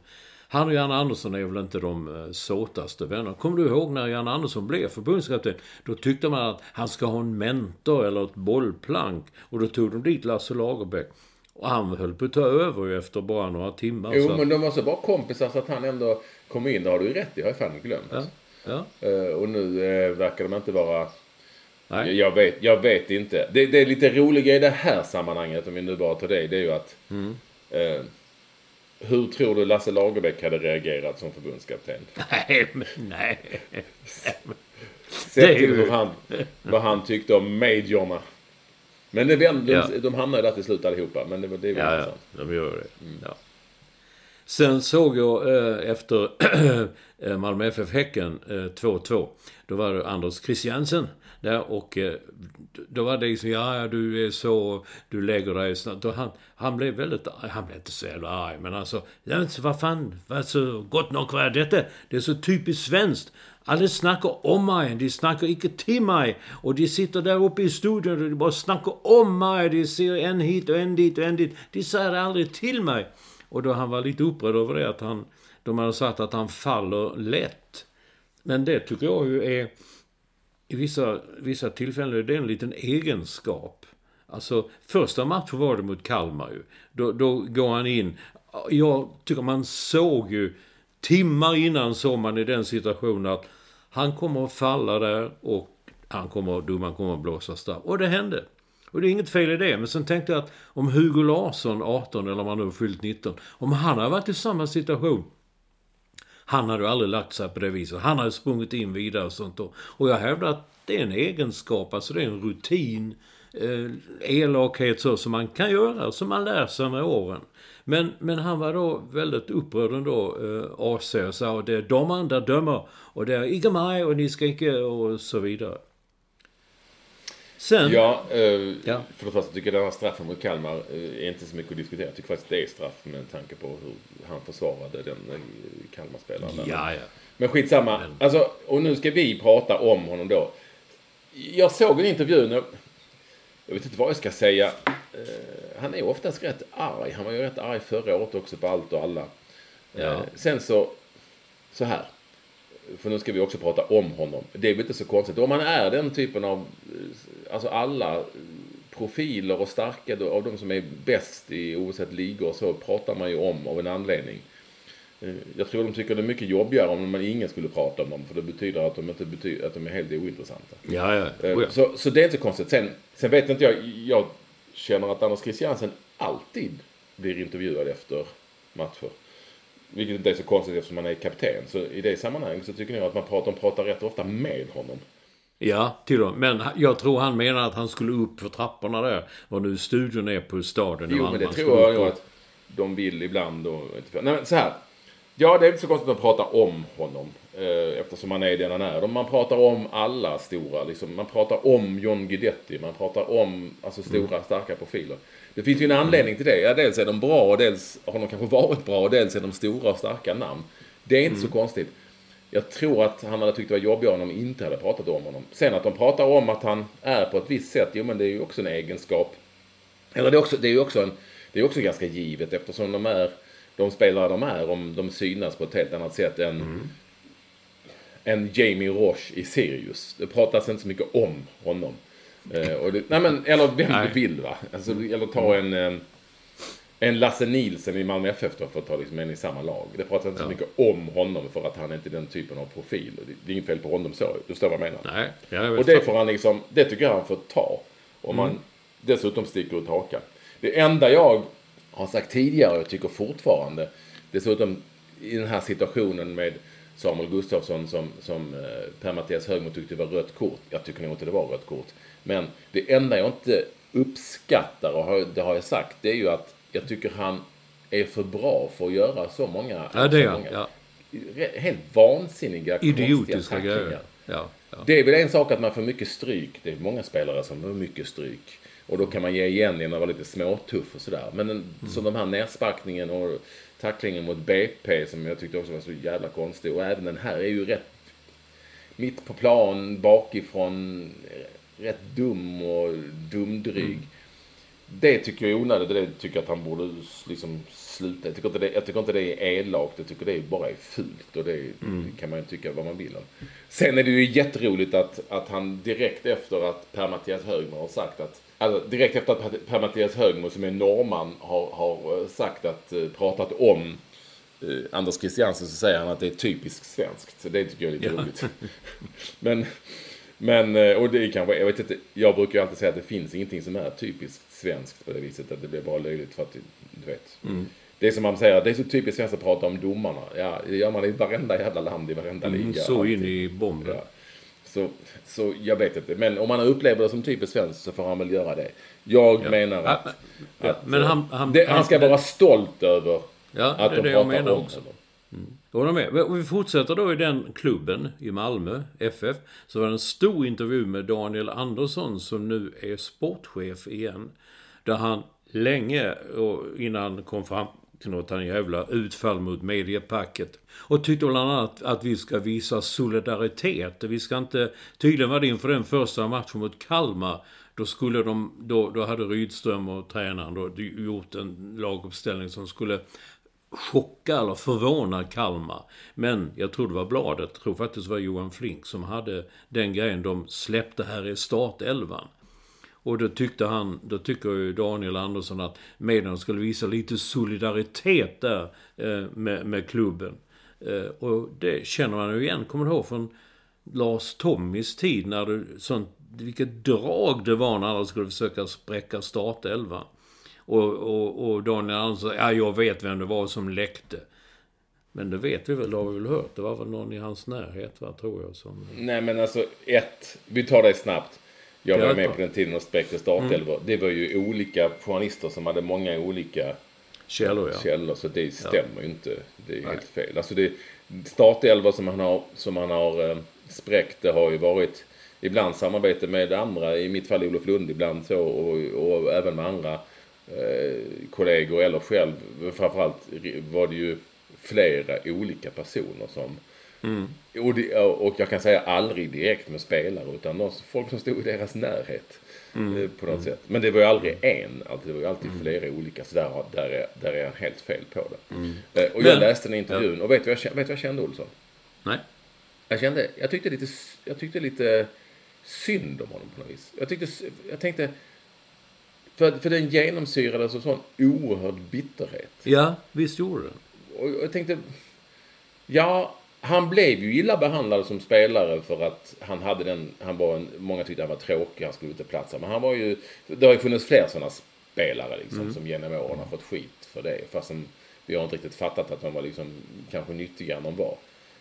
[0.49, 3.33] han och Jan Andersson är väl inte de eh, såtaste vännerna.
[3.33, 5.53] Kommer du ihåg när Jan Andersson blev förbundskapten?
[5.83, 9.25] Då tyckte man att han ska ha en mentor eller ett bollplank.
[9.39, 11.07] Och då tog de dit Lasse Lagerbäck.
[11.53, 14.11] Och han höll på att ta över efter bara några timmar.
[14.15, 16.83] Jo, men de var så bra kompisar så att han ändå kom in.
[16.83, 17.41] Det har du ju rätt i.
[17.41, 18.11] har jag fan glömt.
[18.11, 18.23] Ja,
[18.65, 19.07] ja.
[19.07, 21.07] Eh, och nu eh, verkar de inte vara...
[21.87, 22.17] Nej.
[22.17, 23.49] Jag vet, jag vet inte.
[23.53, 26.47] Det, det är lite roliga i det här sammanhanget, om vi nu bara tar det,
[26.47, 26.95] det är ju att...
[27.09, 27.35] Mm.
[27.69, 28.01] Eh,
[28.99, 31.99] hur tror du Lasse Lagerbäck hade reagerat som förbundskapten?
[32.31, 33.39] Nej, men nej.
[35.09, 36.09] Sett till ju- hur han,
[36.61, 38.19] vad han tyckte om majorna.
[39.11, 39.87] Men det, de, Ja.
[39.87, 41.25] de, de hamnade där till slut allihopa.
[41.29, 42.21] Men det, det är väl Ja, ja, intressant.
[42.49, 42.87] de gör det.
[43.23, 43.35] Ja.
[44.47, 46.29] Sen såg jag eh, efter
[47.17, 49.21] eh, Malmö FF-Häcken 2-2.
[49.21, 49.27] Eh,
[49.65, 51.07] då var det Anders Christiansen
[51.41, 52.13] där och eh,
[52.89, 56.05] då var det liksom, ja, du är så, du lägger dig snabbt.
[56.15, 60.15] Han, han blev väldigt, han blev inte så jävla arg, men alltså, ja, vad fan,
[60.27, 61.77] vad så gott nog var detta?
[62.09, 63.31] Det är så typiskt svenskt.
[63.63, 66.39] Alla snackar om mig, de snackar inte till mig.
[66.61, 69.69] Och de sitter där uppe i studion och de bara snackar om mig.
[69.69, 71.55] De ser en hit och en dit och en dit.
[71.71, 73.07] De säger aldrig till mig.
[73.49, 75.25] Och då han var lite upprörd över det, att han,
[75.63, 77.85] de hade sagt att han faller lätt.
[78.43, 79.71] Men det tycker jag ju är,
[80.67, 83.85] i vissa, vissa tillfällen, är det en liten egenskap.
[84.27, 86.63] Alltså, första matchen var det mot Kalmar ju.
[86.91, 88.17] Då, då går han in.
[88.69, 90.53] Jag tycker man såg ju,
[90.99, 93.45] timmar innan såg man i den situationen att
[93.89, 95.69] han kommer att falla där och
[96.07, 97.81] han kommer, domaren kommer att blåsa straff.
[97.83, 98.45] Och det hände.
[98.91, 99.77] Och det är inget fel i det.
[99.77, 103.33] Men sen tänkte jag att om Hugo Larsson, 18 eller om han nu fyllt 19,
[103.41, 105.23] om han hade varit i samma situation.
[106.49, 107.99] Han hade ju aldrig lagt sig på det viset.
[107.99, 109.73] Han hade sprungit in vidare och sånt då.
[109.77, 113.15] Och jag hävdar att det är en egenskap, alltså det är en rutin,
[113.53, 117.41] eh, elakhet så som man kan göra, som man lär sig med åren.
[117.83, 121.81] Men, men han var då väldigt upprörd ändå, eh, AC, och sa att det är
[121.81, 125.77] domaren där dömer och det är inte mig och ni ska inte och så vidare.
[127.57, 127.91] Sen...
[127.91, 128.39] Ja, eh,
[128.85, 129.01] Ja.
[129.17, 131.71] för det första tycker jag den här straffen mot Kalmar eh, är inte så mycket
[131.71, 132.05] att diskutera.
[132.07, 133.93] Jag tycker faktiskt det är straff med tanke på hur
[134.27, 135.39] han försvarade den eh,
[135.95, 136.53] Kalmarspelaren.
[136.67, 136.99] Ja, ja.
[137.37, 138.01] Men skitsamma.
[138.19, 140.51] Alltså, och nu ska vi prata om honom då.
[141.33, 142.63] Jag såg en intervju nu.
[143.65, 144.71] Jag vet inte vad jag ska säga.
[144.85, 145.21] Eh,
[145.79, 147.11] han är oftast rätt arg.
[147.11, 149.25] Han var ju rätt arg förra året också på allt och alla.
[149.93, 150.21] Ja.
[150.35, 150.89] Sen så,
[151.73, 152.05] så här.
[152.97, 154.43] För nu ska vi också prata om honom.
[154.53, 155.37] Det är väl inte så konstigt.
[155.37, 156.65] Om man är den typen av,
[157.51, 158.23] alltså alla
[158.97, 163.37] profiler och starka av de som är bäst i oavsett ligor så pratar man ju
[163.37, 164.39] om av en anledning.
[165.21, 168.09] Eh, Jag tror de tycker det är mycket jobbigare om man ingen skulle prata om
[168.09, 168.21] dem.
[168.27, 170.75] För det betyder att de, inte betyder, att de är helt ointressanta.
[170.89, 171.47] Ja, ja.
[171.49, 171.69] Eh, Oh, ja.
[171.69, 172.69] Så, så det är inte konstigt.
[172.69, 174.25] Sen, sen vet inte jag, jag
[174.73, 176.71] känner att Anders Christiansen alltid
[177.15, 178.25] blir intervjuad efter
[178.73, 179.09] matcher.
[179.89, 181.63] Vilket inte är så konstigt eftersom han är kapten.
[181.67, 184.65] Så i det sammanhanget så tycker jag att man pratar, de pratar rätt ofta med
[184.73, 184.97] honom.
[185.59, 186.55] Ja, till och med.
[186.55, 189.23] Men jag tror han menar att han skulle upp för trapporna där.
[189.47, 192.21] Vad nu studion är på stadion i Jo, men det tror jag nog att
[192.67, 193.67] de vill ibland.
[193.67, 194.73] Och, Nej, men så här.
[195.35, 197.27] Ja, det är inte så konstigt att prata om honom.
[197.53, 199.07] Eh, eftersom han är den han är.
[199.07, 200.83] Man pratar om alla stora.
[200.83, 201.15] Liksom.
[201.15, 202.79] Man pratar om John Guidetti.
[202.79, 205.17] Man pratar om alltså, stora, starka profiler.
[205.53, 206.61] Det finns ju en anledning till det.
[206.61, 209.41] Ja, dels är de bra och dels har de kanske varit bra och dels är
[209.41, 210.63] de stora och starka namn.
[211.03, 211.87] Det är inte så konstigt.
[212.51, 215.23] Jag tror att han hade tyckt det var jobbigare om de inte hade pratat om
[215.23, 215.43] honom.
[215.51, 218.25] Sen att de pratar om att han är på ett visst sätt, jo men det
[218.25, 219.35] är ju också en egenskap.
[220.13, 221.11] Eller det är, också, det är ju också, en,
[221.51, 223.29] det är också ganska givet eftersom de är
[223.75, 226.89] de spelare de är om de synas på ett helt annat sätt än,
[228.23, 230.15] än Jamie Roche i Sirius.
[230.19, 231.93] Det pratas inte så mycket om honom.
[232.53, 234.07] Eh, det, nej men, eller vem Nej.
[234.07, 234.57] du vill va.
[234.73, 236.01] Alltså, eller ta en, en,
[236.99, 239.87] en Lasse Nielsen i Malmö FF då för att ta liksom en i samma lag.
[239.97, 242.57] Det pratas inte så mycket om honom för att han är inte är den typen
[242.57, 243.11] av profil.
[243.45, 244.37] Det, är inget fel på honom så.
[244.47, 244.99] Du förstår vad jag menar?
[245.15, 247.81] Nej, ja, jag Och det får han liksom, det tycker jag han får ta.
[248.21, 248.61] Om man Mm.
[249.01, 250.21] dessutom sticker ut hakan.
[250.59, 251.43] Det enda jag
[251.91, 253.89] har sagt tidigare och tycker fortfarande,
[254.31, 254.77] dessutom
[255.21, 256.53] i den här situationen med
[256.95, 260.59] Samuel Gustafsson som, som eh, Per-Mattias Högmo tyckte var rött kort.
[260.69, 261.87] Jag tycker nog inte det var rött kort.
[262.23, 266.53] Men det enda jag inte uppskattar, och det har jag sagt, det är ju att
[266.71, 267.41] jag tycker han
[267.89, 269.89] är för bra för att göra så många...
[269.93, 270.41] Ja, det är han.
[270.41, 270.67] många Ja.
[271.55, 273.99] Helt vansinniga, Idiotiska grejer.
[274.25, 274.77] Ja, ja.
[274.85, 276.59] Det är väl en sak att man får mycket stryk.
[276.63, 278.59] Det är många spelare som får mycket stryk.
[278.87, 281.29] Och då kan man ge igen genom att vara lite småtuff och sådär.
[281.33, 283.41] Men en, så de här nersparkningen och
[283.81, 286.73] tacklingen mot BP som jag tyckte också var så jävla konstig.
[286.73, 287.81] Och även den här är ju rätt
[288.95, 291.09] mitt på plan, bakifrån,
[291.77, 292.93] rätt dum och
[293.31, 293.99] dumdryg.
[294.89, 295.89] Det tycker jag är onödigt.
[295.89, 296.89] Det tycker jag att han borde
[297.27, 298.27] liksom sluta.
[298.27, 299.93] Jag tycker inte det, jag tycker inte det är elakt.
[299.97, 301.35] Jag tycker det är bara är fult.
[301.37, 303.23] Och det, det kan man ju tycka vad man vill om.
[303.69, 308.19] Sen är det ju jätteroligt att, att han direkt efter att Per-Mattias Högmo har sagt
[308.19, 312.93] att Alltså, direkt efter att Per-Mattias Högmo som är norrman har, har eh, sagt att,
[312.93, 313.97] eh, pratat om
[314.61, 317.41] eh, Anders Christiansen så säger han att det är typiskt svenskt.
[317.41, 318.21] Så det tycker jag är lite Ja.
[318.21, 318.43] roligt.
[319.39, 319.65] men,
[320.37, 323.01] men, eh, och det är kanske, jag vet inte, jag brukar alltid säga att det
[323.01, 325.51] finns ingenting som är typiskt svenskt på det viset.
[325.51, 326.53] Att det blir bara löjligt för att,
[326.91, 327.37] du vet.
[327.99, 330.21] Det är som man säger, det är så typiskt svenskt att prata om domarna.
[330.35, 332.61] Ja, det gör man i varenda jävla land, i varenda liga.
[332.63, 333.95] Mm, så in i bomben.
[333.95, 334.03] Ja.
[334.65, 334.89] Så,
[335.25, 336.15] så jag vet inte.
[336.15, 338.71] Men om man upplever det som typiskt svenskt så får han väl göra det.
[339.03, 340.13] Jag menar Ja, att, men-
[340.61, 343.19] ja, att men eh, han- han- det, han ska vara stolt över
[343.85, 344.79] att det de pratar menar om också
[345.79, 345.97] honom.
[345.97, 346.23] Jag håller med.
[346.23, 349.37] Och vi fortsätter då i den klubben i Malmö, FF.
[349.67, 354.29] Så var det en stor intervju med Daniel Andersson som nu är sportchef igen.
[354.83, 357.67] Där han länge, och innan han kom fram
[357.99, 360.59] till något han jävla utfall mot mediepacket.
[360.71, 364.03] Och tyckte bland annat att vi ska visa solidaritet.
[364.03, 367.41] Vi ska inte, tydligen var det inför den första matchen mot Kalmar.
[367.75, 372.99] Då skulle de, då, då hade Rydström och tränaren då gjort en laguppställning som skulle
[373.69, 375.83] chocka eller förvåna Kalmar.
[376.15, 379.45] Men jag tror det var bladet, jag tror faktiskt det var Johan Flink som hade
[379.69, 382.27] den grejen de släppte här i startelvan.
[382.91, 388.41] Och då tyckte han, då tycker ju Daniel Andersson att medierna skulle visa lite solidaritet
[388.41, 388.63] där
[388.95, 390.37] eh, med, med klubben.
[390.79, 393.29] Eh, och det känner man ju igen, kommer du ihåg från
[393.93, 399.21] Lars Tommys tid när det, sånt, vilket drag det var när alla skulle försöka spräcka
[399.21, 400.05] startelvan.
[400.67, 404.17] Och, och, och Daniel Andersson ja jag vet vem det var som läckte.
[405.11, 406.55] Men det vet vi väl, det har vi väl hört.
[406.55, 408.55] Det var väl någon i hans närhet, va, tror jag.
[408.55, 408.87] Som...
[408.97, 410.37] Nej men alltså, ett.
[410.45, 411.39] Vi tar det snabbt.
[411.83, 413.79] Jag var Ja, med på den tiden och spräckte startelvor.
[413.85, 416.75] Det var ju olika journalister som hade många olika
[417.27, 417.79] Källor, ja.
[417.83, 418.15] källor.
[418.15, 419.37] Så det stämmer ju inte.
[419.67, 420.37] Det är helt fel.
[420.37, 420.71] Alltså det,
[421.25, 423.37] startelvor som han har, som han har eh,
[423.69, 425.05] spräckt, det har ju varit
[425.41, 426.97] ibland samarbete med andra.
[426.97, 429.99] I mitt fall Olof Lund ibland så och, och även med andra
[430.47, 432.33] eh, kollegor eller själv.
[432.75, 433.17] Framförallt
[433.71, 434.17] var det ju
[434.61, 436.57] flera olika personer som
[437.63, 441.39] och, det, och jag kan säga aldrig direkt med spelare utan någon, folk som stod
[441.39, 442.39] i deras närhet.
[442.75, 443.59] eh, På något sätt.
[443.67, 446.23] Men det var ju aldrig en, alltså, det var ju alltid flera olika.
[446.23, 448.55] Så där, där, är, där är han helt fel på det.
[449.03, 450.99] Eh, Och jag Men- läste den intervjun och vet du vad jag, vet vad jag
[450.99, 451.47] kände Olsson?
[452.03, 452.17] Nej.
[452.89, 453.85] Jag kände, jag tyckte lite,
[454.25, 455.07] jag tyckte lite
[455.63, 456.91] synd om honom på något vis.
[456.99, 457.27] Jag tyckte,
[457.69, 458.09] jag tänkte,
[459.37, 462.51] för, för den genomsyrades av sån oerhörd bitterhet.
[462.63, 463.73] Ja, visst gjorde den.
[464.19, 464.77] Och jag tänkte,
[465.85, 470.55] ja, han blev ju illa behandlad som spelare för att han hade den, han var
[470.55, 472.57] en, många tyckte han var tråkig, han skulle inte platsa.
[472.59, 473.15] Men han var ju,
[473.47, 474.51] det har ju funnits fler sådana
[474.93, 477.41] spelare liksom som genom åren har fått skit för det.
[477.51, 477.85] Fast som,
[478.25, 479.71] vi har inte riktigt fattat att de var liksom
[480.11, 481.17] kanske nyttigare än de var.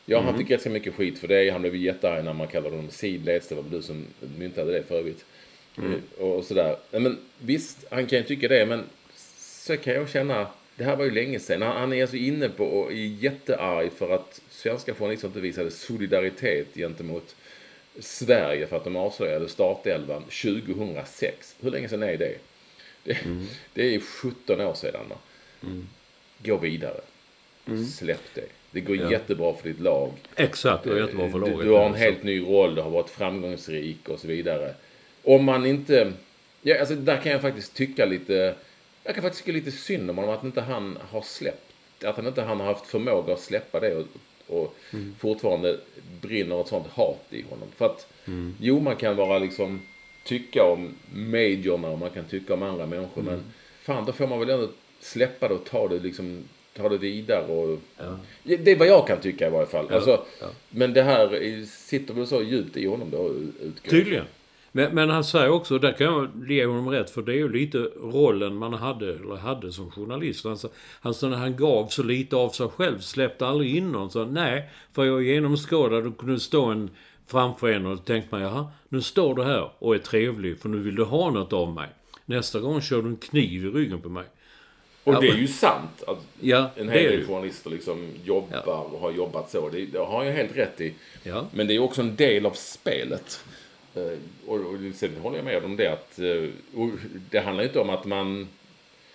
[0.07, 1.51] Ja, han fick ganska mycket skit för det.
[1.51, 3.49] Han blev jättearg när man kallade honom sidleds.
[3.49, 4.05] Det var väl du som
[4.39, 5.25] myntade det för övrigt.
[5.79, 6.77] Eh, Och sådär.
[6.91, 8.85] Men visst, han kan ju tycka det, men
[9.39, 11.63] så kan jag känna, det här var ju länge sedan.
[11.63, 15.71] Han, han är alltså inne på och är jättearg för att svenska journalister inte visade
[15.71, 17.37] solidaritet gentemot
[18.01, 21.57] Sverige för att de avslöjade startelvan 2006.
[21.61, 22.35] Hur länge sedan är det?
[23.05, 23.17] Det,
[23.75, 25.05] det är 17 år sedan.
[25.09, 25.17] Va?
[26.45, 27.01] Gå vidare.
[27.99, 28.45] Släpp det.
[28.71, 30.13] Det går jättebra för ditt lag.
[30.37, 31.67] Exakt, det var jättebra för Du, laget.
[31.67, 34.75] du har en helt ny roll, du har varit framgångsrik och så vidare.
[35.27, 36.13] Om man inte...
[36.63, 38.55] Ja, alltså där kan jag faktiskt tycka lite...
[39.05, 41.73] Jag kan faktiskt tycka lite synd om honom att inte han har släppt...
[42.05, 44.07] Att han inte han har haft förmåga att släppa det och,
[44.47, 44.77] och
[45.19, 45.79] fortfarande
[46.21, 47.69] brinner ett sånt hat i honom.
[47.77, 48.07] För att,
[48.61, 49.81] jo man kan vara liksom...
[50.25, 53.43] Tycka om majorna och man kan tycka om andra människor men
[53.83, 54.69] fan då får man väl ändå
[55.01, 56.45] släppa det och ta det liksom...
[56.77, 57.79] Ta det vidare och...
[57.99, 58.19] Ja.
[58.43, 59.93] Ja, Det är vad jag kan tycka i varje fall.
[59.93, 60.47] Alltså, ja.
[60.71, 63.31] Men det här är- sitter väl så djupt i honom då,
[63.63, 64.25] utgår Tydligen.
[64.77, 67.53] Men, men han säger också, där kan jag ge honom rätt, för det är ju
[67.53, 70.45] lite rollen man hade, eller hade som journalist.
[70.45, 70.59] Han,
[71.01, 74.11] han, när han gav så lite av sig själv, släppte aldrig in någon.
[74.11, 76.91] Så nej, för jag genomskådade och kunde stå en
[77.27, 80.79] framför en och tänkte man, jaha, nu står du här och är trevlig för nu
[80.79, 81.89] vill du ha något av mig.
[82.25, 84.25] Nästa gång kör du en kniv i ryggen på mig.
[85.05, 89.13] Och det är ju sant att Ja, en hel del journalister liksom jobbar och har
[89.13, 89.69] jobbat så.
[89.69, 90.95] Det, det har jag helt rätt i.
[91.23, 91.47] Ja.
[91.53, 93.41] Men det är också en del av spelet.
[93.97, 96.49] Eh, Och, och sen håller jag med om det att eh,
[97.31, 98.49] det handlar ju inte om att man...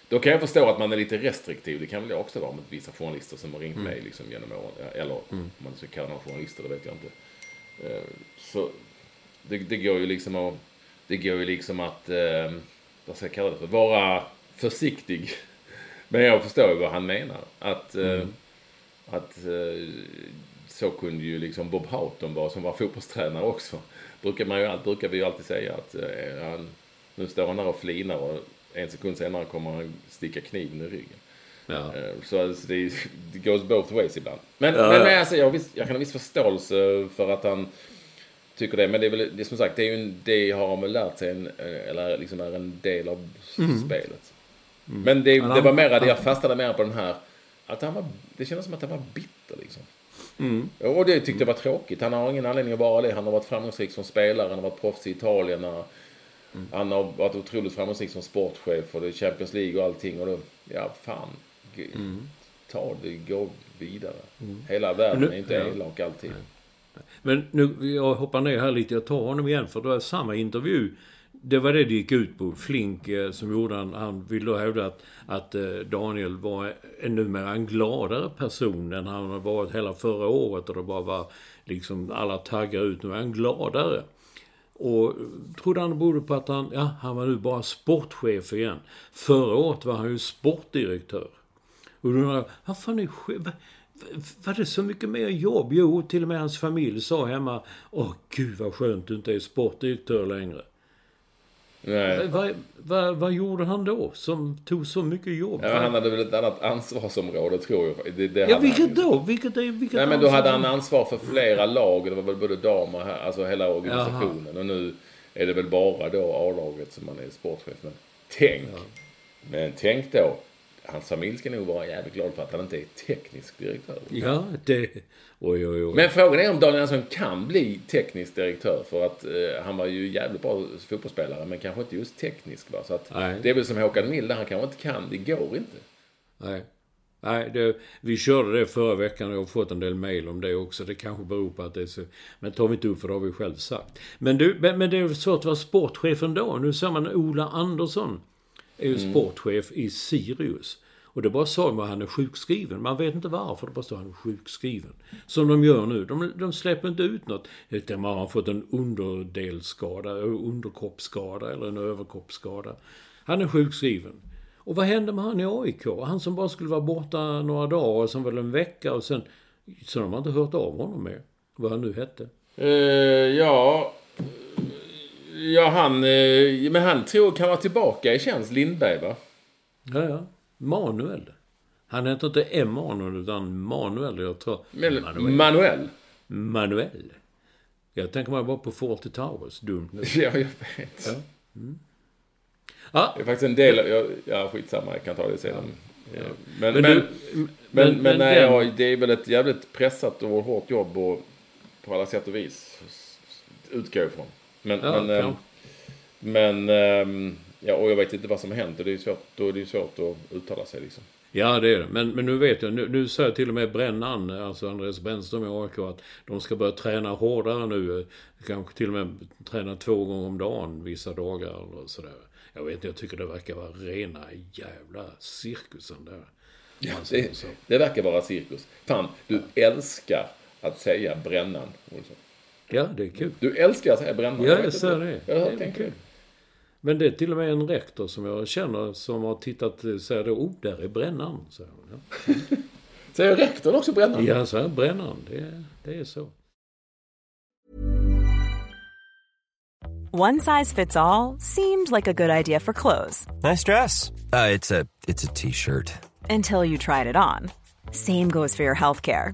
[0.09, 1.79] Då kan jag förstå att man är lite restriktiv.
[1.79, 4.51] Det kan väl jag också vara med vissa journalister som har ringt mig liksom genom
[4.51, 4.87] åren.
[4.93, 7.07] Eller om man ska kalla dem journalister, det vet jag inte.
[7.95, 8.03] Eh,
[8.39, 8.69] Så
[9.41, 10.53] det, det går ju liksom att...
[11.07, 12.09] Det går ju liksom att...
[13.05, 13.67] Vad ska jag kalla det för?
[13.67, 14.23] Vara
[14.55, 15.29] försiktig.
[16.07, 17.39] Men jag förstår ju vad han menar.
[17.59, 17.95] Att...
[17.95, 18.27] eh,
[19.09, 19.37] Att
[20.67, 23.79] så kunde ju liksom Bob Houghton vara som var fotbollstränare också.
[24.21, 26.69] Brukar, man ju, brukar vi ju alltid säga att eh, han,
[27.15, 28.39] nu står han där och flinar och
[28.73, 31.19] en sekund senare kommer han sticka kniven i ryggen.
[31.65, 31.95] Ja.
[31.95, 32.91] Eh, Så alltså, det,
[33.33, 34.39] det goes both ways ibland.
[34.57, 37.67] Men, Ja, men, men alltså, jag, viss, jag kan ha viss förståelse för att han
[38.55, 38.87] tycker det.
[38.87, 40.91] Men det är väl, det är som sagt, det, är ju en, det har väl
[40.91, 43.29] lärt sig, en, eh, eller liksom är en del av
[43.85, 44.33] spelet.
[44.85, 45.47] Men det, Mm.
[45.47, 47.15] Men det han- var mer att jag fastnade mer på den här,
[47.65, 48.05] att han var,
[48.37, 49.81] det kändes som att han var bitter liksom.
[50.41, 50.69] Mm.
[50.97, 52.01] Och det tyckte jag var tråkigt.
[52.01, 53.11] Han har ingen anledning att vara det.
[53.13, 55.63] Han har varit framgångsrik som spelare, han har varit proffs i Italien.
[55.63, 55.83] Han,
[56.53, 56.67] Mm.
[56.71, 60.21] han har varit otroligt framgångsrik som sportchef och det är Champions League och allting.
[60.21, 60.37] Och då,
[60.73, 61.27] ja fan,
[61.95, 62.21] Mm.
[62.71, 63.49] ta det, gå
[63.79, 64.13] vidare.
[64.69, 65.65] Hela världen Nu- är inte ja.
[65.67, 66.31] elak alltid.
[67.21, 68.93] Men nu, jag hoppar ner här lite.
[68.93, 70.91] Jag tar honom igen för det var samma intervju.
[71.43, 72.51] Det var det det gick ut på.
[72.51, 77.15] Flink eh, som gjorde han, han vill då hävda att, att eh, Daniel var en
[77.15, 81.31] numera en gladare person än han har varit hela förra året och det bara var
[81.65, 83.03] liksom alla taggar ut.
[83.03, 84.03] Nu är han gladare.
[84.73, 85.15] Och
[85.63, 88.77] trodde han det berodde på att han, ja, han var nu bara sportchef igen.
[89.11, 91.27] Förra året var han ju sportdirektör.
[92.01, 93.41] Och då undrar jag, vad fan är chef?
[94.45, 95.73] Var det så mycket mer jobb?
[95.73, 99.39] Jo, till och med hans familj sa hemma, åh gud vad skönt du inte är
[99.39, 100.61] sportdirektör längre.
[101.81, 102.27] Nej.
[102.27, 105.61] Vad vad- vad gjorde han då som tog så mycket jobb?
[105.63, 108.13] Ja, han hade väl ett annat ansvarsområde tror jag.
[108.15, 109.23] Det, det ja, vilket då?
[109.27, 112.05] Vilket vilket Nej men då hade han ansvar för flera lag.
[112.05, 114.57] Det var väl både damer och herrar, alltså hela organisationen.
[114.57, 114.93] Och nu
[115.33, 117.73] är det väl bara då A-laget som man är sportchef.
[117.81, 117.91] Men
[118.39, 118.63] tänk,
[119.51, 120.35] men tänk då.
[120.85, 123.99] Hans familj ska nog vara jävligt glad för att han inte är teknisk direktör.
[124.09, 124.89] Ja, det...
[125.39, 125.93] Oj, oj, oj.
[125.95, 128.83] Men frågan är om Daniel Andersson kan bli teknisk direktör.
[128.89, 131.45] För att eh, han var ju jävligt bra fotbollsspelare.
[131.45, 132.71] Men kanske inte just teknisk.
[132.71, 132.83] Va?
[132.87, 133.35] Så att Nej.
[133.41, 134.31] det är väl som Håkan Mild.
[134.31, 135.03] Han kanske inte kan.
[135.09, 135.77] Det går inte.
[136.37, 136.61] Nej.
[137.23, 140.41] Nej, det, vi körde det förra veckan och jag har fått en del mail om
[140.41, 140.83] det också.
[140.83, 142.01] Det kanske beror på att det är så...
[142.39, 143.99] Men tar vi inte upp för det har vi själv sagt.
[144.17, 146.57] Men, du, men, men det är så att vara sportchef ändå.
[146.57, 148.21] Nu ser man Ola Andersson
[148.81, 150.77] är ju sportchef i Sirius.
[151.13, 152.81] Och det bara sa man att han är sjukskriven.
[152.81, 154.93] Man vet inte varför, det bara står att han är sjukskriven.
[155.27, 156.05] Som de gör nu.
[156.05, 157.47] De, de släpper inte ut något.
[157.69, 162.75] Utan man har fått en underdelsskada, underkroppsskada eller en överkroppsskada.
[163.23, 164.21] Han är sjukskriven.
[164.57, 165.85] Och vad hände med han i AIK?
[166.03, 169.21] Han som bara skulle vara borta några dagar och sen väl en vecka och sen...
[169.85, 171.21] Sen har man inte hört av honom mer.
[171.55, 172.29] Vad han nu hette.
[172.55, 172.67] Eh,
[173.37, 173.93] ja...
[175.55, 176.03] Ja, han...
[176.03, 179.15] eh, men han tror kan vara tillbaka i tjänst, Lindberg va?
[179.93, 180.27] Ja, ja.
[180.57, 181.29] Manuel.
[181.87, 184.19] Han heter inte Emanuel utan Manuel.
[184.19, 184.65] Jag tror...
[184.71, 185.31] Men, Manuel.
[185.35, 185.89] Manuel.
[186.27, 187.13] Manuel.
[187.93, 189.59] Jag tänker mig bara på Forty Towers.
[189.59, 190.01] Dumt nu.
[190.15, 191.09] Ja, jag vet.
[192.91, 193.85] Ja, Det är faktiskt en del av...
[193.87, 195.63] Ja, ja skitsamma, jag kan ta det sedan.
[196.13, 196.21] Eh,
[196.59, 199.73] Men, Men men, du- men- men, men nej, den- ja, det är väl ett jävligt
[199.73, 201.21] pressat och hårt jobb och
[201.85, 202.81] på alla sätt och vis.
[203.71, 204.25] Utgår jag ifrån.
[204.61, 205.21] Men, Ja, men, ja.
[205.27, 205.33] ehm,
[206.19, 209.47] men ehm, ja, och jag vet inte vad som hänt och det är svårt, då
[209.47, 211.03] är det svårt att uttala sig liksom.
[211.31, 211.87] Ja, det är det.
[211.91, 212.73] Men, men nu vet jag.
[212.73, 216.55] Nu, nu säger till och med Brännan, alltså Andreas Brännström i AIK, att de ska
[216.55, 217.99] börja träna hårdare nu.
[217.99, 218.05] eh,
[218.47, 222.11] Kanske till och med träna två gånger om dagen vissa dagar eller sådär.
[222.53, 226.21] Jag vet inte, jag tycker det verkar vara rena jävla cirkusen där.
[226.79, 228.67] Ja, säger det, det verkar vara cirkus.
[228.85, 230.27] Fan, du älskar
[230.61, 232.15] att säga brännan, Olsson.
[232.73, 233.31] Ja, det är kul.
[233.39, 234.43] Du älskar att säga brännan.
[234.43, 235.19] Ja, jag ser det.
[235.25, 235.91] Jag Det är kul.
[236.81, 239.97] Men det är till och med en rektor som jag känner som har tittat, eh,
[239.97, 241.45] säger då, oh, där är brännan.
[241.49, 242.33] Så, ja.
[243.13, 244.25] Säger rektorn också brännan?
[244.25, 245.15] Ja, så här, brännan.
[245.29, 246.27] Det, det är så.
[250.13, 254.11] One size fits all seemed like a good idea for clothes Nice dress.
[254.33, 255.93] Uh, it's a it's a t-shirt.
[256.29, 257.49] until you tried it on.
[257.91, 259.33] Same goes for your healthcare.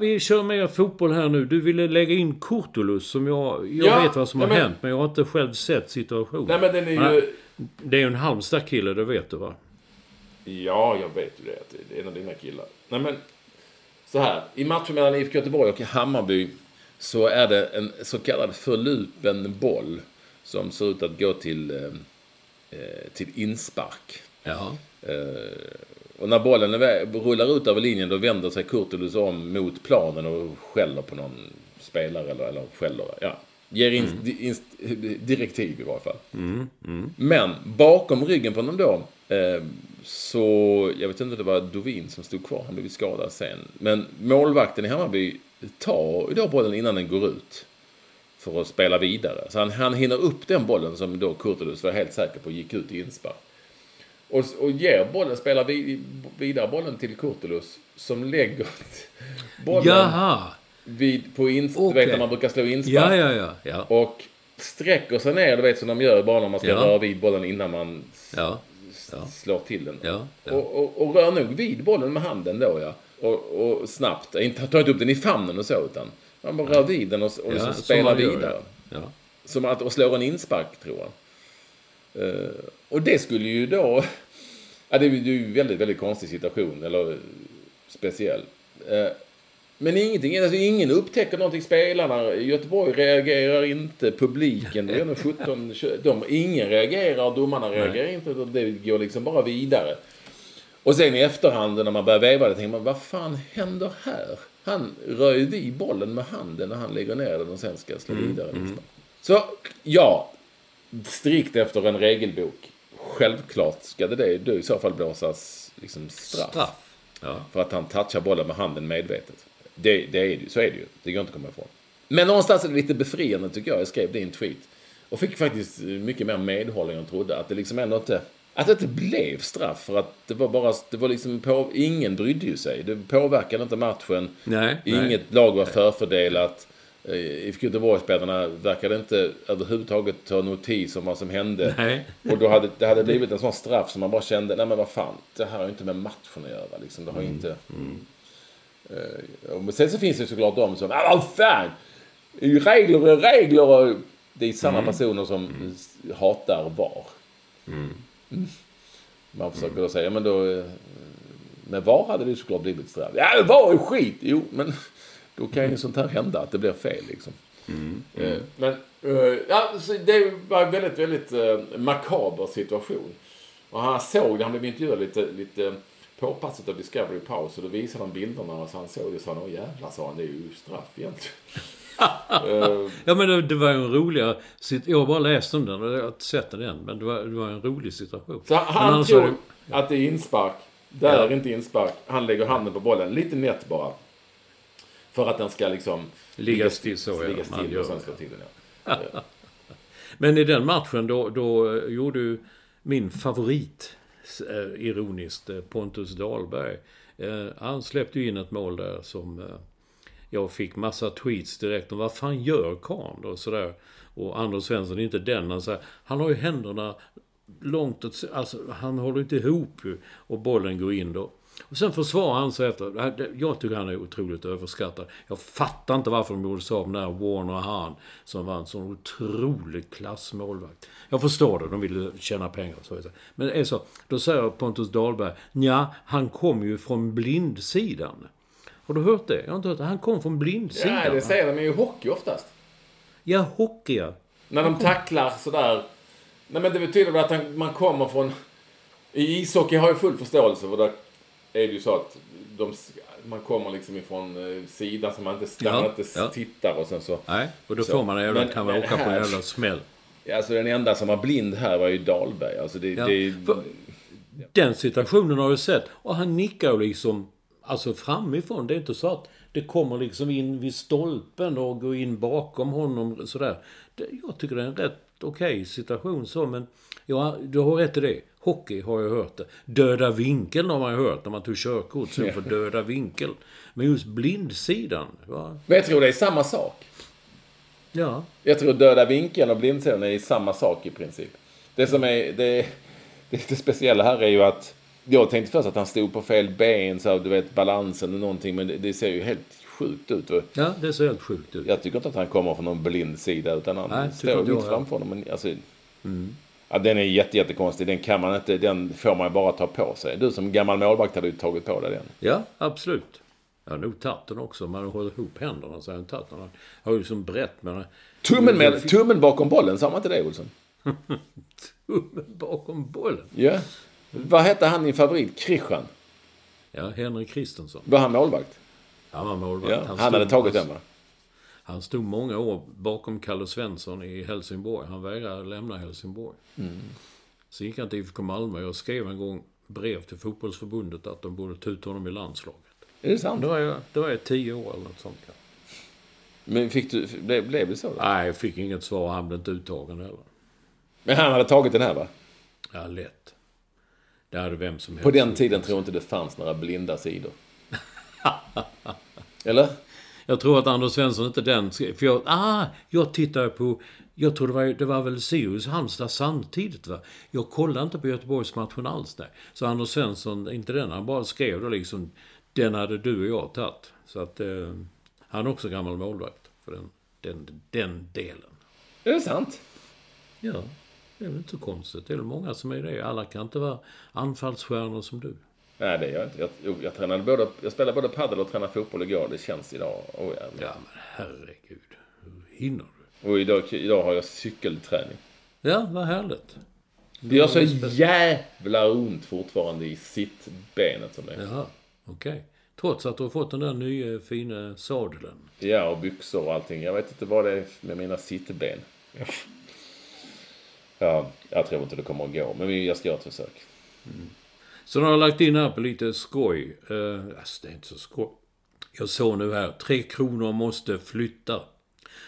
[0.00, 1.44] Vi kör mer fotboll här nu.
[1.44, 3.72] Du ville lägga in Kurtulus som jag...
[3.72, 6.44] Jag Ja, vet vad som har men- hänt men jag har inte själv sett situationen.
[6.48, 6.98] Nej men den är ju...
[7.00, 7.30] Nej,
[7.82, 9.54] Det är ju en Halmstad-kille, det vet du va?
[10.44, 11.58] Ja, jag vet ju det.
[11.88, 12.66] Det är en av dina killar.
[12.88, 13.16] Nej men,
[14.06, 14.42] så här.
[14.54, 16.48] I matchen mellan IFK Göteborg och Hammarby
[16.98, 20.00] så är det en så kallad förlupen boll
[20.44, 21.76] som ser ut att gå till, eh,
[22.80, 24.22] eh, till inspark.
[24.42, 24.76] Ja.
[25.02, 25.14] Eh,
[26.18, 26.74] och när bollen
[27.12, 31.32] rullar ut över linjen då vänder sig Kurtulus om mot planen och skäller på någon
[31.80, 33.06] spelare eller, eller skäller.
[33.20, 34.54] Ja, ger in, di- in,
[35.22, 36.16] direktiv i varje fall.
[37.16, 39.02] Men bakom ryggen på honom då
[39.36, 39.62] eh,
[40.04, 43.58] så, jag vet inte om det var Dovin som stod kvar, han blev skadad sen.
[43.72, 45.36] Men målvakten i Hammarby
[45.78, 47.66] tar då bollen innan den går ut.
[48.38, 49.46] För att spela vidare.
[49.50, 52.74] Så han, han hinner upp den bollen som då Kurtulus var helt säker på gick
[52.74, 53.36] ut i inspark.
[54.30, 56.04] Och, och ger bollen, spelar vid,
[56.38, 57.78] vidare bollen till Kurtulus.
[57.96, 58.66] Som lägger
[59.66, 60.42] bollen Jaha!
[60.84, 61.94] vid, på ins, du Okej.
[62.06, 62.94] vet när man brukar slå inspark.
[62.94, 63.50] Ja, ja, ja.
[63.62, 63.82] Ja.
[63.82, 64.22] Och
[64.56, 66.76] sträcker sig ner, du vet som de gör bara när man ska Ja.
[66.76, 68.04] röra vid bollen innan man
[68.36, 68.58] Ja.
[69.12, 69.26] Ja.
[69.26, 69.98] slår till den.
[70.02, 70.52] Ja, ja.
[70.52, 72.94] Och, och, och rör nog vid bollen med handen då ja.
[73.28, 74.34] Och, och snabbt.
[74.34, 76.06] Inte, inte upp den i famnen och så utan
[76.40, 78.56] man bara rör vid den och, och liksom som spelar vidare.
[79.44, 81.08] Som att och slår en inspark tror jag.
[82.14, 82.50] Eh,
[82.88, 84.04] och det skulle ju då...
[84.90, 86.84] Ja, det är ju en väldigt, väldigt konstig situation.
[86.84, 87.16] Eller
[87.88, 88.40] speciell.
[88.88, 89.06] Eh,
[89.78, 91.62] men ingenting, alltså ingen upptäcker någonting.
[91.62, 94.10] Spelarna i Göteborg reagerar inte.
[94.10, 97.34] Publiken, det är nog 17, 20, de, ingen reagerar.
[97.34, 98.34] Domarna reagerar inte.
[98.34, 99.96] Det går liksom bara vidare.
[100.82, 104.38] Och sen i efterhand när man börjar veva det tänker man, vad fan händer här?
[104.64, 107.98] Han rör ju vid bollen med handen när han lägger ner den och sen ska
[107.98, 108.46] slå vidare.
[108.46, 108.78] Liksom.
[109.22, 109.44] Så
[109.82, 110.30] ja,
[111.04, 112.70] strikt efter en regelbok.
[112.96, 116.50] Självklart ska det, det då i så fall blåsas liksom straff.
[116.50, 116.94] Straff.
[117.20, 117.44] Ja.
[117.52, 119.44] För att han touchar bollen med handen medvetet.
[119.74, 120.86] Det, det är, så är det ju.
[121.02, 121.66] Det går inte att komma ifrån.
[122.08, 123.80] Men någonstans är det lite befriande tycker jag.
[123.80, 124.56] Jag skrev det i en tweet.
[125.08, 127.38] Och fick faktiskt mycket mer medhåll än jag trodde.
[127.38, 128.20] Att det liksom ändå inte...
[128.54, 129.84] Att det inte blev straff.
[129.84, 130.74] För att det var bara...
[130.90, 132.82] Det var liksom på, ingen brydde ju sig.
[132.82, 134.28] Det påverkade inte matchen.
[134.44, 135.24] Nej, Inget nej.
[135.28, 136.66] lag var förfördelat.
[137.08, 137.14] Eh,
[137.48, 141.74] IFK Göteborgsspelarna verkade inte överhuvudtaget ta notis om vad som hände.
[141.78, 142.06] Nej.
[142.30, 144.78] Och då hade det hade blivit en sån straff som man bara kände, nej men
[144.78, 146.78] vad fan, det här har ju inte med matchen att göra.
[146.82, 147.04] Liksom.
[147.04, 147.56] Det har ju inte...
[148.90, 151.70] Eh, men sen så finns det ju såklart de som, ah, vad fan!
[152.40, 153.96] Regler är regler och
[154.32, 155.74] det är samma personer som
[156.16, 157.04] hatar VAR.
[157.66, 157.94] Mm.
[159.30, 160.50] Man försöker då säga, men då...
[160.58, 160.64] eh,
[161.70, 163.10] Med VAR hade det ju såklart blivit straff.
[163.14, 164.16] Ja, VAR är skit!
[164.20, 164.72] Jo, men
[165.38, 167.32] då kan ju sånt här hända, att det blir fel liksom.
[168.14, 168.72] Eh, Men
[169.02, 173.12] eh, ja, så det var en väldigt, väldigt uh, makaber situation.
[173.70, 175.74] Och han såg det, han blev intervjuad lite, lite
[176.20, 179.22] påpassat av Discovery Paus och då visade han bilderna och så han såg det och
[179.22, 181.36] sa åh jävlar sa han, det är ju straff egentligen.
[183.04, 184.36] Ja men det, det var ju en roligare...
[184.84, 186.76] Jag har bara läst om den och jag har inte sett den än.
[186.84, 188.40] Men det var, det var en rolig situation.
[188.48, 189.34] Så Men han annars tror
[189.70, 190.52] att det är inspark.
[190.88, 191.24] Där Ja.
[191.24, 191.92] är inte inspark.
[192.06, 193.92] Han lägger handen på bollen, lite nätt bara.
[195.18, 196.04] För att den ska liksom...
[196.36, 197.28] Ligga still så, ja.
[197.28, 198.02] Ligga still gör och sen det.
[198.02, 199.24] slå till den, ja.
[200.18, 202.38] Men i den matchen då, då eh, gjorde ju
[202.82, 203.96] min favorit,
[204.48, 206.76] eh, ironiskt, eh, Pontus Dahlberg.
[207.56, 209.44] Han släppte ju in ett mål där som
[210.30, 213.36] jag fick massa tweets direkt om vad fan gör karln då?
[213.36, 213.74] Sådär.
[214.14, 215.50] Och Anders Svensson är inte den.
[215.50, 216.94] Han, säger, han har ju händerna
[217.60, 219.98] långt åt, alltså han håller inte ihop ju.
[220.06, 221.30] Och bollen går in då.
[221.62, 223.12] Och sen försvarar han sig efter.
[223.36, 225.06] Jag tycker han är otroligt överskattad.
[225.26, 227.94] Jag fattar inte varför de gjorde så av den där Warner Han
[228.24, 230.88] som var en sån otrolig klassmålvakt.
[231.08, 233.12] Jag förstår det, de ville tjäna pengar och så vidare.
[233.34, 233.82] Men det är så.
[234.08, 238.28] Då säger Pontus Dahlberg, ja han kom ju från blindsidan.
[238.86, 239.42] Har du hört det?
[239.44, 239.84] Jag har inte hört det.
[239.84, 240.94] Han kom från blindsidan.
[241.04, 242.46] Ja, det säger de ju i hockey oftast.
[243.24, 244.12] Ja, hockey ja.
[244.48, 245.82] När de tacklar sådär.
[246.48, 248.32] Nej men det betyder väl att han- man kommer från...
[249.12, 250.92] I ishockey har jag full förståelse för där
[251.52, 252.16] är det ju så att
[252.58, 252.74] de,
[253.24, 256.28] man kommer liksom ifrån eh, sidan så man inte, där Ja, inte ja.
[256.28, 257.18] tittar och sen så...
[257.26, 257.92] Nej, och då Så.
[257.92, 259.80] får man en jävla, kan man åka på en här- jävla smäll.
[260.34, 262.58] Alltså den enda som var blind här var ju Dahlberg.
[262.58, 262.92] Alltså det...
[262.92, 263.62] Ja, det för-
[264.52, 265.84] Den situationen har jag sett.
[265.90, 267.28] Och han nickar ju liksom
[267.62, 268.66] alltså framifrån.
[268.66, 272.68] Det är inte så att det kommer liksom in vid stolpen och går in bakom
[272.68, 273.56] honom sådär.
[273.94, 276.66] Det, jag tycker det är en rätt okej situation så, men
[277.06, 278.20] ja, du har rätt i det.
[278.48, 279.44] Hockey har jag hört det.
[279.64, 282.10] Döda vinkeln har man ju hört när man tog körkort.
[282.10, 283.30] Så för döda vinkel.
[283.74, 285.58] Men just blindsidan, va?
[285.66, 286.84] Men jag tror det är samma sak.
[287.92, 288.24] Ja.
[288.42, 291.28] Jag tror döda vinkeln och blindsidan är samma sak i princip.
[291.74, 292.66] Det som är det,
[293.30, 294.74] det, det speciella här är ju att
[295.04, 298.56] jag tänkte först att han stod på fel ben, så du vet balansen och någonting,
[298.56, 300.30] men det, det ser ju helt sjukt ut.
[300.52, 301.66] Ja, det ser helt sjukt ut.
[301.66, 304.64] Jag tycker inte att han kommer från någon blind sida utan han Nej, står mitt
[304.64, 305.08] framför honom.
[305.08, 305.48] Men, alltså,
[306.68, 307.86] ja, den är jätte, jättekonstig.
[307.86, 310.16] Den kan man inte, den får man bara ta på sig.
[310.16, 312.02] Du som gammal målvakt hade ju tagit på dig den.
[312.20, 313.20] Ja, absolut.
[313.64, 314.66] Jag har nog tagit den också.
[314.66, 316.38] Man håller ihop händerna så har jag tagit den.
[316.38, 316.50] Han
[316.82, 317.84] har ju som brett men...
[318.22, 320.50] Tummen, med, tummen bakom bollen, sa man inte det Olsson?
[321.86, 323.24] Tummen bakom bollen.
[323.34, 323.58] Ja.
[324.10, 325.38] Vad hette han din favorit?
[325.38, 325.82] Kristian?
[326.72, 327.82] Ja, Henrik Kristensson.
[327.84, 328.58] Var han målvakt?
[329.10, 329.72] Han var målvakt.
[329.72, 330.74] Ja, han, stod- hade tagit den va?
[331.68, 334.88] Han stod många år bakom Kalle Svensson i Helsingborg.
[334.88, 336.36] Han vägrade lämna Helsingborg.
[336.56, 336.80] Mm.
[337.50, 341.36] Så gick han till IFK Malmö och skrev en gång brev till fotbollsförbundet att de
[341.36, 342.60] borde ta ut honom i landslaget.
[343.02, 343.42] Är det sant?
[343.42, 345.16] Då var jag, då var jag tio år eller något sånt.
[346.44, 347.88] Men fick du, blev, blev det så?
[347.88, 348.02] Då?
[348.02, 349.08] Nej, jag fick inget svar.
[349.08, 350.18] Han blev inte uttagen heller.
[351.02, 352.06] Men han hade tagit den här va?
[352.72, 353.34] Ja, lätt.
[354.30, 355.04] Det hade vem som helst.
[355.04, 357.32] På den tiden tror jag inte det fanns några blinda sidor.
[359.44, 359.68] Eller?
[360.30, 361.94] Jag tror att Anders Svensson inte den skrev.
[361.94, 363.80] För jag, ah, jag tittar på,
[364.14, 367.00] jag tror det var, det var väl Sirius Halmstad samtidigt va.
[367.30, 369.30] Jag kollade inte på Göteborgsmatchen alls där.
[369.52, 372.10] Så Anders Svensson, inte den, han bara skrev då liksom,
[372.52, 373.92] den hade du och jag tagit.
[374.06, 374.74] Så att eh,
[375.28, 378.50] han är också gammal målvakt för den, den, den delen.
[379.04, 379.60] Är det sant?
[380.40, 380.62] Ja,
[381.18, 382.06] det är väl inte så konstigt.
[382.06, 383.02] Det är väl många som är det.
[383.02, 383.78] Alla kan inte vara
[384.12, 385.36] anfallsstjärnor som du.
[385.78, 386.48] Nej, det gör jag inte.
[386.64, 389.28] Jag, jag, tränade både, jag spelade både padel och tränade fotboll igår.
[389.30, 390.02] Det känns idag.
[390.14, 391.78] Oh, ja, men- herregud.
[392.24, 392.84] Hur hinner
[393.22, 393.28] du?
[393.30, 395.16] Och idag, idag har jag cykelträning.
[395.60, 396.56] Ja, vad härligt.
[397.20, 401.42] Det gör så jävla ont fortfarande i sittbenet som det är.
[401.42, 401.66] Jaha,
[402.04, 402.42] okej.
[402.80, 405.36] Trots att du har fått den där nya fina sadeln.
[405.58, 406.82] Ja, och byxor och allting.
[406.82, 408.78] Jag vet inte vad det är med mina sittben.
[411.00, 413.62] Ja, jag tror inte det kommer att gå, men vi- jag ska göra ett försök.
[414.88, 416.78] Så har jag lagt in här på lite skoj.
[416.90, 418.28] Uh, alltså, det är inte så skoj.
[418.92, 421.60] Jag såg nu här, Tre Kronor måste flytta.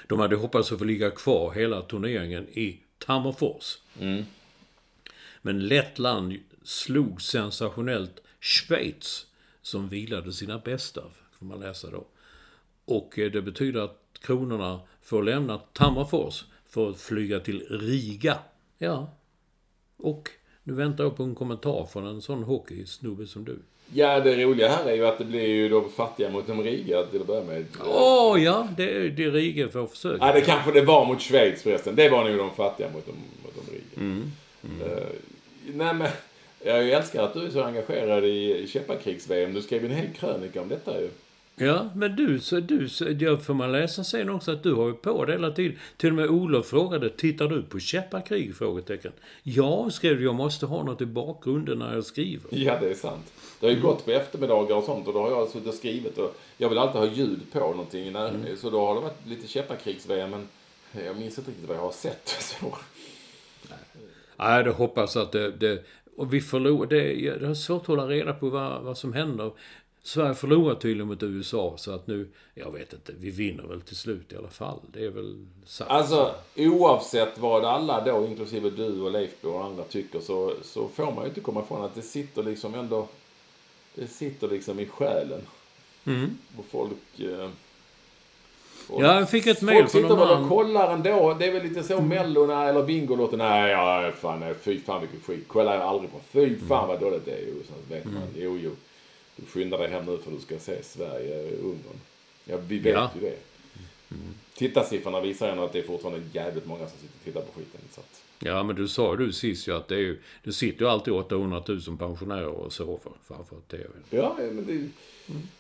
[0.07, 3.79] De hade hoppats att få ligga kvar hela turneringen i Tammerfors.
[5.43, 9.27] Men Lettland slog sensationellt Schweiz
[9.63, 11.03] som vilade sina bästa,
[11.39, 12.07] får man läsa då.
[12.85, 18.39] Och eh, det betyder att kronorna får lämna Tammerfors för att flyga till Riga.
[18.79, 19.17] Ja.
[19.97, 20.31] Och
[20.65, 23.59] nu väntar jag på en kommentar från en sån hockeysnubbe som du.
[23.95, 27.03] Ja, det roliga här är ju att det blir ju de fattiga mot de rika
[27.03, 27.65] till att börja med.
[27.87, 30.27] Åh ja, det är det Riga får försöka.
[30.27, 31.95] Ja, det kanske det var mot Schweiz förresten.
[31.97, 34.01] Det var nog de fattiga mot de, mot de rika.
[34.85, 35.07] Eh,
[35.75, 36.09] nej, men
[36.65, 39.55] jag älskar att du är så engagerad i Käppakrigs-VM.
[39.55, 41.09] Du skrev en hel krönika om detta ju.
[41.61, 44.87] Ja, men du, så, du så, ja, får man läsa sen också att du har
[44.87, 45.79] ju på det hela tiden.
[45.97, 48.57] Till och med Olof frågade, tittar du på Käppakrig?
[48.57, 49.13] Frågetecken.
[49.43, 52.51] Ja, skrev jag måste ha något i bakgrunden när jag skriver.
[52.51, 53.33] Ja, det är sant.
[53.61, 56.19] Det har ju gått på eftermiddagar och sånt och då har jag suttit och skrivit
[56.19, 58.13] och jag vill alltid ha ljud på någonting.
[58.13, 60.49] När, Så då har det varit lite Käppakrigs-VM men
[61.07, 62.29] jag minns inte riktigt vad jag har sett.
[62.61, 62.77] Så.
[64.37, 65.51] Nej, det hoppas att det...
[65.51, 65.85] det
[66.17, 66.87] och vi förlorar...
[66.87, 69.53] Det, det är svårt att hålla reda på vad, vad som händer.
[70.03, 72.29] Sverige förlorar tydligen mot USA så att nu...
[72.55, 74.79] Jag vet inte, vi vinner väl till slut i alla fall.
[74.93, 75.91] Det är väl sagt.
[75.91, 81.13] Alltså oavsett vad alla då, inklusive du och Leif och andra tycker så, så får
[81.13, 83.09] man ju inte komma ifrån att det sitter liksom ändå...
[83.95, 85.41] Det sitter liksom i själen.
[86.59, 87.21] Och folk...
[87.21, 87.49] Eh,
[88.87, 90.49] folk Ja, jag fick ett mejl Folk från sitter någon väl och annan.
[90.49, 91.35] kollar ändå.
[91.39, 93.37] Det är väl lite så mellorna eller Bingolotto.
[93.37, 95.49] Nej, ja, fan, nej, fy fan vilken skit.
[95.49, 96.19] Kollar jag aldrig på.
[96.31, 97.45] Fy fan vad dåligt det är.
[97.49, 98.23] Jo, så vet man.
[98.37, 98.71] Jo, jo.
[99.41, 102.01] Du skyndar dig hem nu för du ska se Sverige-Ungern.
[102.45, 103.11] Ja, vi vet Ja.
[103.15, 103.37] ju det.
[104.55, 107.81] Tittarsiffrorna visar ändå att det är fortfarande jävligt många som sitter och tittar på skiten.
[107.95, 110.19] Så att, Ja, men du sa du sist ju att det är ju...
[110.45, 113.85] Det sitter ju alltid 800 000 pensionärer och sover framför TVn.
[114.11, 114.89] ja, men det,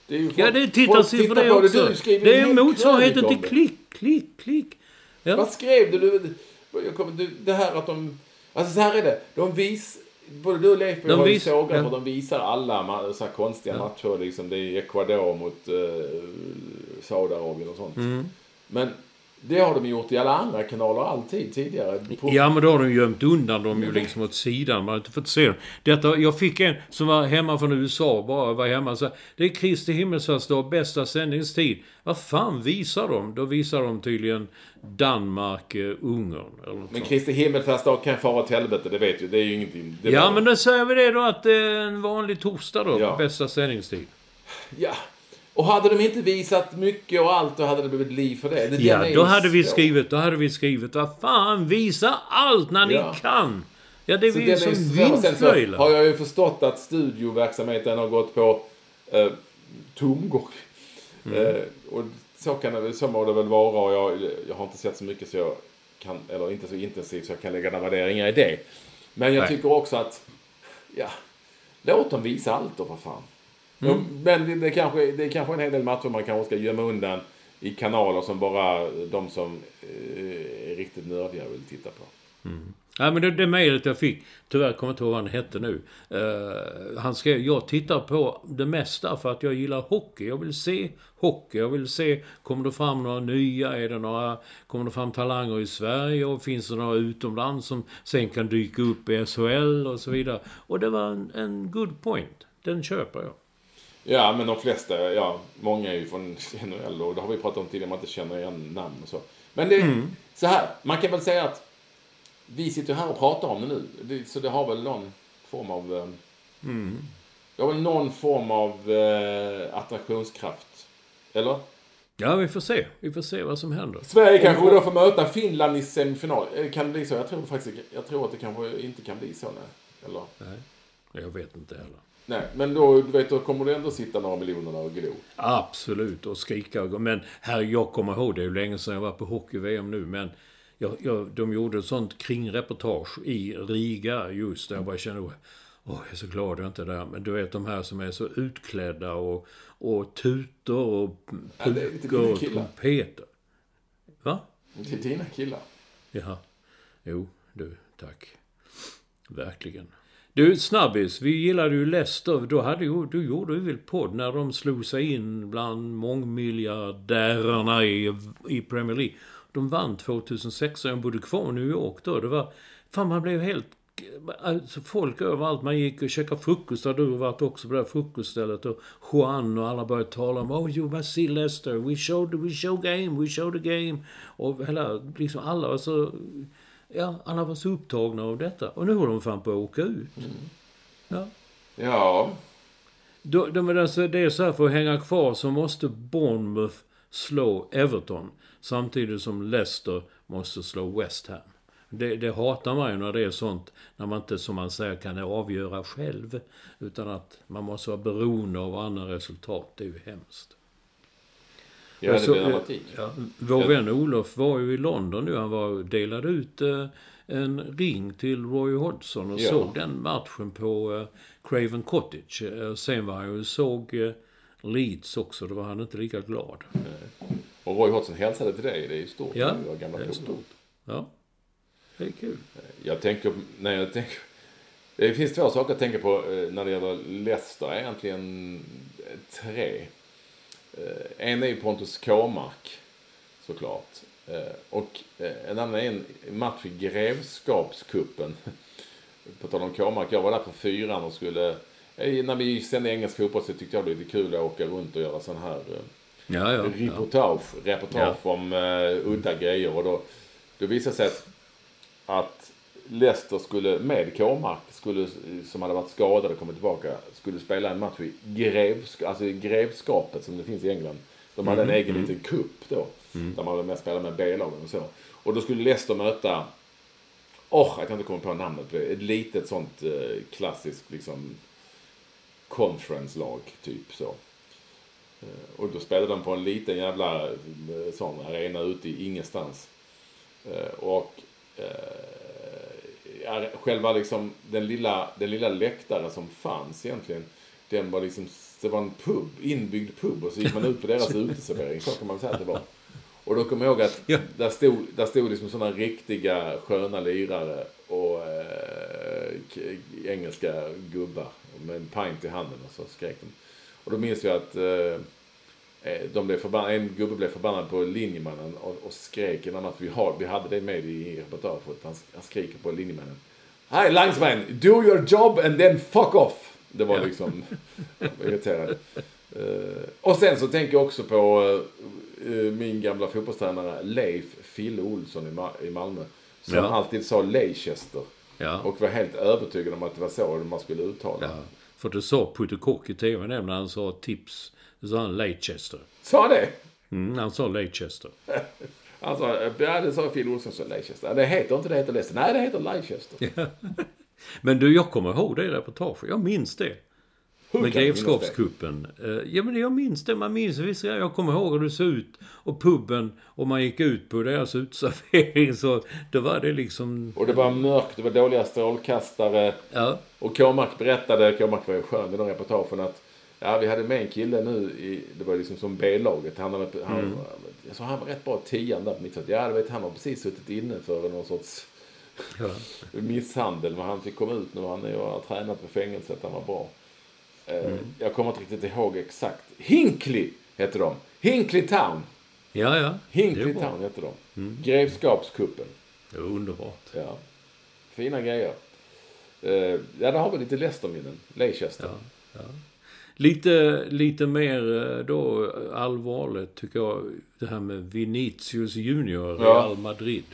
[0.06, 1.92] det är ju Ja, folk- det är tittarsiffror tittar det också.
[2.04, 3.48] Det en är motsvarigheten till det.
[3.48, 4.78] klick, klick, klick.
[5.22, 5.36] Ja.
[5.36, 5.98] Vad skrev du?
[5.98, 6.20] du,
[6.84, 8.18] jag kommer, du det här att de...
[8.52, 9.20] Alltså så här är det.
[9.34, 9.98] De vis...
[10.32, 11.84] Både du och Leif har ju sågat ja.
[11.84, 14.18] och de visar alla så här konstiga matcher.
[14.18, 14.48] Liksom.
[14.48, 16.04] Det är Ecuador mot uh,
[17.02, 17.96] Saudiarabien och sånt.
[17.96, 18.28] Mm.
[18.66, 18.88] Men
[19.42, 21.98] det har de gjort i alla andra kanaler alltid tidigare.
[22.20, 24.84] På, Ja, men då har de gömt undan dem ju liksom åt sidan.
[24.84, 25.54] Man har inte fått se dem.
[25.82, 29.48] Detta, jag fick en som var hemma från USA, bara var hemma sa Det är
[29.48, 31.78] Kristi himmelsfärdsdag, bästa sändningstid.
[32.02, 33.34] Vad fan visar de?
[33.34, 34.48] Då visar de tydligen
[34.82, 37.00] Danmark, eh, Ungern eller något Men.
[37.00, 39.28] Kristi himmelsfärdsdag kan fara åt helvete, det vet du.
[39.28, 39.96] Det är ju ingenting.
[40.02, 42.84] Det Ja, var- men då säger vi det då att det är en vanlig torsdag
[42.84, 43.16] då, Ja.
[43.18, 44.06] bästa sändningstid.
[44.78, 44.92] Ja.
[45.54, 48.68] Och hade de inte visat mycket och allt, då hade det blivit liv för det.
[48.68, 52.70] det Ja, ju då hade vi skrivit, då hade vi skrivit, vad fan, visa allt
[52.70, 53.14] när ni Ja.
[53.20, 53.64] kan!
[54.06, 54.76] Ja, det är Så som är.
[54.76, 55.78] Sen så vindflöjlar.
[55.78, 58.62] har jag ju förstått att studioverksamheten har gått på
[59.12, 59.26] eh,
[59.94, 60.48] tomgång.
[61.26, 61.46] Mm.
[61.46, 62.04] Eh, och
[62.38, 63.80] så, kan så må det väl vara.
[63.80, 65.54] Och jag, jag har inte sett så mycket så jag
[65.98, 68.58] kan, eller inte så intensivt så jag kan lägga några värderingar i det.
[69.14, 69.56] Men jag Nej.
[69.56, 70.20] tycker också att,
[70.96, 71.10] ja,
[71.82, 73.22] låt dem visa allt då för fan.
[73.80, 74.04] Mm.
[74.24, 76.82] Men det, det, kanske, det är kanske en hel del matcher man kanske ska gömma
[76.82, 77.20] undan
[77.60, 82.04] i kanaler som bara de som eh, är riktigt nördiga vill titta på.
[82.98, 85.58] Ja, men det, det mejlet jag fick, tyvärr kommer jag inte ihåg vad han hette
[85.58, 85.80] nu.
[86.08, 90.28] Eh, han skrev, jag tittar på det mesta för att jag gillar hockey.
[90.28, 91.58] Jag vill se hockey.
[91.58, 93.76] Jag vill se, kommer det fram några nya?
[93.76, 96.24] Är det några, kommer det fram talanger i Sverige?
[96.24, 100.40] Och finns det några utomlands som sen kan dyka upp i SHL och så vidare?
[100.46, 102.46] Och det var en, en good point.
[102.62, 103.32] Den köper jag.
[104.04, 107.58] Ja, men de flesta, ja, många är ju från NHL och det har vi pratat
[107.58, 109.20] om tidigare, man inte känner igen namn och så.
[109.54, 110.02] Men det är
[110.34, 111.66] så här, man kan väl säga att
[112.46, 115.12] vi sitter här och pratar om det nu, det, så det har väl någon
[115.48, 115.94] form av...
[115.96, 116.06] Eh,
[117.56, 120.86] Det har väl någon form av eh, attraktionskraft.
[121.32, 121.58] Eller?
[122.16, 122.86] Ja, vi får se.
[123.00, 124.00] Vi får se vad som händer.
[124.04, 126.46] Sverige kanske då får möta Finland i semifinal.
[126.56, 127.14] Eh, Kan det bli så?
[127.14, 129.46] Jag tror faktiskt jag tror att det kanske inte kan bli så.
[129.46, 129.62] Nej.
[130.06, 130.22] Eller?
[130.38, 130.58] Nej,
[131.12, 131.96] jag vet inte heller.
[132.30, 135.12] Nej, men då, du vet, då kommer det ändå sitta några miljoner och glo.
[135.36, 137.00] Absolut, och skrika och.
[137.00, 140.06] Men här, jag kommer ihåg, det är ju länge sedan jag var på hockey-VM nu,
[140.06, 140.30] men
[140.78, 145.32] jag, jag, de gjorde ett sånt kringreportage i Riga just där jag bara kände, åh,
[145.84, 147.06] jag är så glad jag inte är där.
[147.06, 152.18] Men du vet de här som är så utklädda och, och tutor och Ja, pukor
[152.18, 153.24] dina och trumpeter.
[154.22, 154.38] Va?
[154.74, 155.60] Det är dina killar.
[156.10, 156.36] Jaha.
[157.02, 158.28] Jo, du, tack.
[159.28, 159.86] Verkligen.
[160.34, 161.22] Du, snabbis.
[161.22, 162.40] Vi gillade ju Leicester.
[162.40, 167.84] Då, hade ju, då gjorde vi väl podd när de slog sig in bland mångmiljardärerna
[167.84, 168.14] i,
[168.48, 169.14] i Premier League.
[169.52, 172.20] De vann 2006 och jag bodde kvar i New York då.
[172.20, 172.52] Det var...
[172.90, 173.66] Fan, man blev helt...
[174.40, 175.62] Alltså folk överallt.
[175.62, 176.84] Man gick och käkade frukost.
[176.84, 178.66] Där du varit också på det här frukoststället.
[178.66, 178.80] Och
[179.12, 181.74] Juan och alla började tala om Oh, you must see Leicester.
[181.74, 183.20] We showed, we show game.
[183.20, 183.98] We show the game.
[184.36, 186.12] Och hela, liksom alla var så...
[186.92, 188.70] Ja, alla var så upptagna av detta.
[188.70, 190.08] Och nu håller de fan på att åka ut.
[191.08, 191.26] Ja.
[191.76, 192.30] Ja,
[193.22, 196.74] Då, då, men alltså, det är så här, för att hänga kvar så måste Bournemouth
[197.10, 198.30] slå Everton.
[198.60, 201.38] Samtidigt som Leicester måste slå West Ham.
[201.88, 204.96] Det, det hatar man ju när det är sånt, när man inte som man säger
[204.96, 206.40] kan avgöra själv.
[206.78, 209.72] Utan att man måste vara beroende av andra resultat.
[209.76, 210.56] Det är ju hemskt.
[212.00, 212.82] Ja det blir dramatik.
[212.96, 215.36] Ja, vår vän Olof var ju i London nu.
[215.36, 216.86] Han var delade ut eh,
[217.26, 219.50] en ring till Roy Hodgson och Ja.
[219.50, 222.42] såg den matchen på eh, Craven Cottage.
[222.42, 223.94] Eh, sen var han ju såg
[224.62, 225.46] Leeds också.
[225.46, 226.56] Då var han inte lika glad.
[227.64, 228.88] Och Roy Hodgson hälsade till dig.
[228.88, 229.36] Det är ju stort.
[229.36, 230.44] Ja, Du gamla det är stort.
[230.84, 231.06] Ja,
[231.96, 232.36] det är kul.
[232.82, 234.18] Jag tänker, när jag tänker,
[234.96, 237.74] det finns två saker att tänka på när det gäller Leicester.
[237.74, 238.60] Egentligen
[239.30, 239.86] tre.
[240.86, 242.78] Eh, En är ju Pontus Kåmark,
[243.46, 243.88] såklart.
[244.26, 248.36] Eh, Och eh, en annan är en match i Grevskapskuppen.
[249.40, 251.56] På tal om Kåmark, jag var där på fyran och skulle...
[251.96, 254.96] När vi sände engelsk fotboll så tyckte jag det var lite kul att åka runt
[254.96, 255.60] och göra sån här
[256.26, 256.52] Ja, ja.
[256.52, 256.62] ja.
[256.76, 259.76] reportage, reportage om uh, udda grejer.
[259.76, 260.02] Och då,
[260.58, 261.26] då visade det sig att,
[262.06, 262.39] att
[262.92, 265.08] Leicester skulle, med Kåmark, skulle,
[265.50, 269.32] som hade varit skadad och kommit tillbaka, skulle spela en match i Grevsk, alltså i
[269.32, 270.98] Grevskapet som det finns i England.
[271.34, 272.86] De hade en egen liten cup då.
[273.12, 274.82] Där man hade med spela med B-lagen och så.
[275.22, 276.44] Och då skulle Leicester möta,
[277.50, 278.82] åh, jag kan inte komma på namnet på det.
[278.84, 281.34] Ett litet sånt eh, klassiskt liksom
[282.48, 284.14] conference-lag, typ så.
[285.22, 285.28] Eh,
[285.60, 289.68] Och då spelade de på en liten jävla eh, sån arena ute i ingenstans.
[290.52, 291.12] Eh, Och
[291.56, 291.64] eh,
[293.54, 297.24] själva liksom den lilla, den lilla läktaren som fanns egentligen.
[297.68, 298.28] Den var liksom,
[298.60, 301.80] det var en pub, inbyggd pub och så gick man ut på deras uteservering.
[301.80, 302.60] Så kan man säga att det var.
[303.24, 304.18] Och då kommer jag ihåg att Ja.
[304.36, 309.32] där stod, där stod liksom sådana riktiga sköna lirare och eh,
[310.06, 311.28] engelska gubbar
[311.66, 313.26] med en pint i handen och så skrek de.
[313.84, 315.00] Och då minns jag att eh,
[316.12, 319.88] de blev förbannade, en gubbe blev förbannad på linjemannen och, och skrek innan att vi,
[319.88, 321.44] har, vi hade det med i att
[321.82, 323.16] Han, han skriker på linjemannen.
[323.70, 326.56] Hi linesman, do your job and then fuck off.
[326.68, 327.42] Det var liksom
[328.24, 328.74] irriterande.
[329.36, 331.42] Eh, och sen så tänker jag också på
[332.26, 336.04] eh, min gamla fotbollstränare Leif Fille Olsson i, Ma- i Malmö.
[336.42, 336.62] Som Ja.
[336.62, 338.02] alltid sa Leicester.
[338.38, 338.60] Ja.
[338.60, 341.26] Och var helt övertygad om att det var så man skulle uttala.
[341.26, 341.36] Ja,
[341.76, 344.52] för det sa Putte Kock i tv när han sa tips.
[344.80, 345.80] Då sa han Leicester.
[346.02, 346.48] Sa han det?
[346.90, 348.10] Mm, han sa Leicester.
[349.02, 351.14] Alltså, ja, det sa Phil Olsson så Leicester.
[351.14, 352.14] Det heter inte det heter Leicester.
[352.20, 353.46] Nej, det heter Leicester.
[354.40, 356.02] Men du, jag kommer ihåg det reportaget.
[356.08, 356.72] Jag minns det.
[357.50, 358.86] Hur Med Grevskapskuppen.
[359.04, 360.14] Eh, Ja, men jag minns det.
[360.14, 360.86] Man minns vissa.
[360.86, 362.18] Jag kommer ihåg hur det såg ut.
[362.22, 363.12] Och puben.
[363.22, 365.54] Och man gick ut på deras utservering.
[365.56, 367.12] Så då var det liksom...
[367.16, 369.54] Och det var mörkt, det var dåliga strålkastare.
[369.72, 369.98] Ja.
[370.18, 373.02] Och Kåmark berättade, Kåmark var ju skön i de reportagen att
[373.42, 376.38] Ja, vi hade med en kille nu i, det var liksom som B-laget.
[376.38, 377.18] Han, hade, han,
[377.68, 379.24] jag sa, han var rätt bra tian där på mitt sätt.
[379.28, 381.66] Ja, du vet, han har precis suttit inne för någon sorts
[382.38, 382.50] Ja.
[383.00, 383.76] misshandel.
[383.76, 384.60] Men han fick komma ut nu.
[384.60, 386.18] Han har tränat på fängelset.
[386.22, 386.68] Han var bra.
[387.46, 389.42] Eh, Jag kommer inte riktigt ihåg exakt.
[389.58, 390.94] Hinkley hette de.
[391.20, 392.02] Hinkley Town.
[392.52, 392.94] Ja, ja.
[393.10, 393.54] Hinkley.
[393.54, 394.56] Town hette de.
[394.62, 395.64] Grevskapskuppen.
[396.10, 396.88] Det är underbart.
[396.94, 397.16] Ja.
[397.90, 398.54] Fina grejer.
[399.42, 401.16] Eh, ja, där har vi lite Leicester-minnen.
[401.34, 401.90] Leicester.
[403.16, 409.44] Lite, lite mer eh, då allvarligt tycker jag det här med Vinicius Junior i.
[409.44, 410.24] Real Madrid.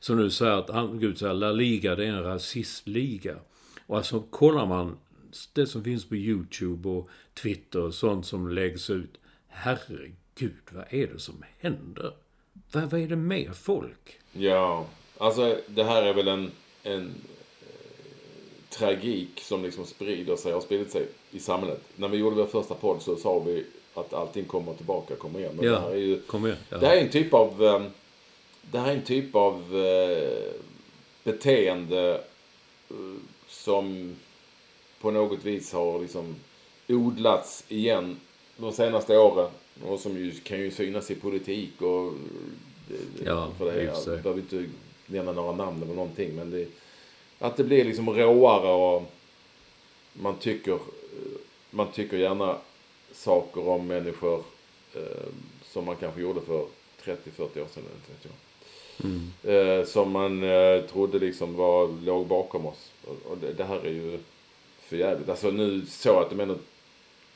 [0.00, 3.36] Som nu säger att han så här, La Liga det är en rasistliga.
[3.86, 4.96] Och alltså kollar man
[5.52, 7.08] det som finns på YouTube och
[7.42, 9.20] Twitter och sånt som läggs ut.
[9.48, 12.12] Herregud, vad är det som händer?
[12.72, 14.18] Vad, vad är det med folk?
[14.32, 14.86] Ja,
[15.18, 16.50] alltså det här är väl en,
[16.82, 17.10] en
[18.78, 21.80] tragik som liksom sprider sig, har spridit sig i samhället.
[21.96, 23.64] När vi gjorde vår första podd så sa vi
[23.94, 25.52] att allting kommer tillbaka, kommer igen.
[25.56, 26.58] Men det här är ju, kom igen.
[26.70, 26.78] Ja.
[26.78, 27.82] det här är en typ av, eh,
[28.70, 30.52] det här är en typ av eh,
[31.24, 32.20] beteende
[32.90, 32.96] eh,
[33.48, 34.16] som
[35.00, 36.34] på något vis har liksom
[36.88, 38.16] odlats igen
[38.56, 39.50] de senaste åren.
[39.86, 42.12] Och som ju kan ju synas i politik och...
[42.88, 44.12] det- Ja, för det sig.
[44.14, 44.64] Jag behöver inte
[45.06, 46.34] nämna några namn eller någonting.
[46.36, 46.66] Men det,
[47.38, 49.02] att det blir liksom råare och
[50.12, 50.78] man tycker,
[51.70, 52.58] man tycker gärna
[53.12, 54.44] saker om människor
[54.94, 55.26] eh,
[55.62, 56.66] som man kanske gjorde för
[57.04, 57.84] 30-40 år sedan.
[58.08, 58.32] Vet jag.
[59.42, 62.92] Eh, som man eh, trodde liksom var, låg bakom oss.
[63.04, 64.18] Och, och det, det här är ju
[64.78, 65.28] för jävligt.
[65.28, 66.56] Alltså nu så att de ändå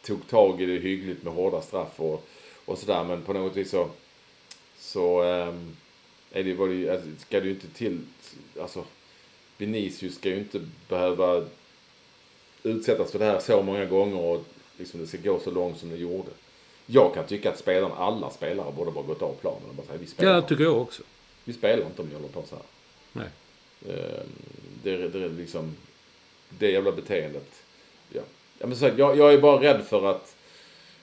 [0.03, 2.29] tog tag i det hyggligt med hårda straff och,
[2.65, 3.05] och sådär.
[3.05, 3.89] Men på något vis så,
[4.79, 5.77] så ehm,
[6.33, 8.01] är det, var det, alltså, ska det ju inte till,
[8.61, 8.85] alltså
[9.59, 11.45] Vinicius ska ju inte behöva
[12.63, 14.45] utsättas för det här så många gånger och
[14.79, 16.31] liksom det ska gå så långt som det gjorde.
[16.87, 19.99] Jag kan tycka att spelarna, alla spelare borde bara gått av planen och bara säga
[19.99, 21.03] vi spelar, Ja, tycker jag också.
[21.45, 22.65] vi spelar inte om ni håller på så här.
[23.13, 23.29] Nej.
[23.89, 24.21] Eh,
[24.83, 25.77] Det är, det är liksom
[26.59, 27.53] det jävla beteendet.
[28.13, 28.21] Ja.
[28.59, 30.35] Ja, men så, jag, jag är bara rädd för att,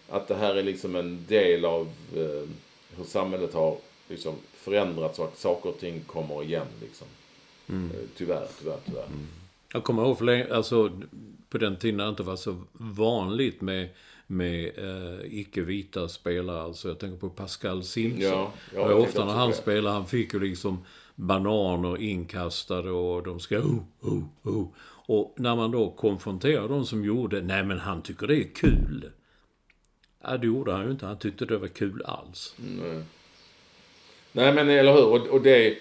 [0.09, 1.81] att det här är liksom en del av
[2.15, 2.49] eh,
[2.97, 3.77] hur samhället har
[4.07, 6.67] liksom förändrats och att saker och ting kommer igen.
[6.81, 7.07] Liksom.
[7.69, 7.75] Eh,
[8.17, 9.05] tyvärr, tyvärr, tyvärr.
[9.73, 10.91] Jag kommer ihåg för länge, alltså
[11.49, 13.89] på den tiden det inte var så vanligt med,
[14.27, 16.61] med eh, icke-vita spelare.
[16.61, 18.21] Alltså jag tänker på Pascal Simpson.
[18.21, 19.55] Ja, ja, jag ofta när han det.
[19.55, 20.85] spelade, han fick ju liksom
[21.15, 24.67] bananer inkastade och de ska oh, oh, oh.
[25.07, 29.11] Och när man då konfronterar de som gjorde, nej men han tycker det är kul.
[30.23, 31.05] Ja, det gjorde han ju inte.
[31.05, 32.55] Han tyckte det var kul alls.
[34.31, 35.05] Nej men eller hur.
[35.05, 35.77] Och, och det,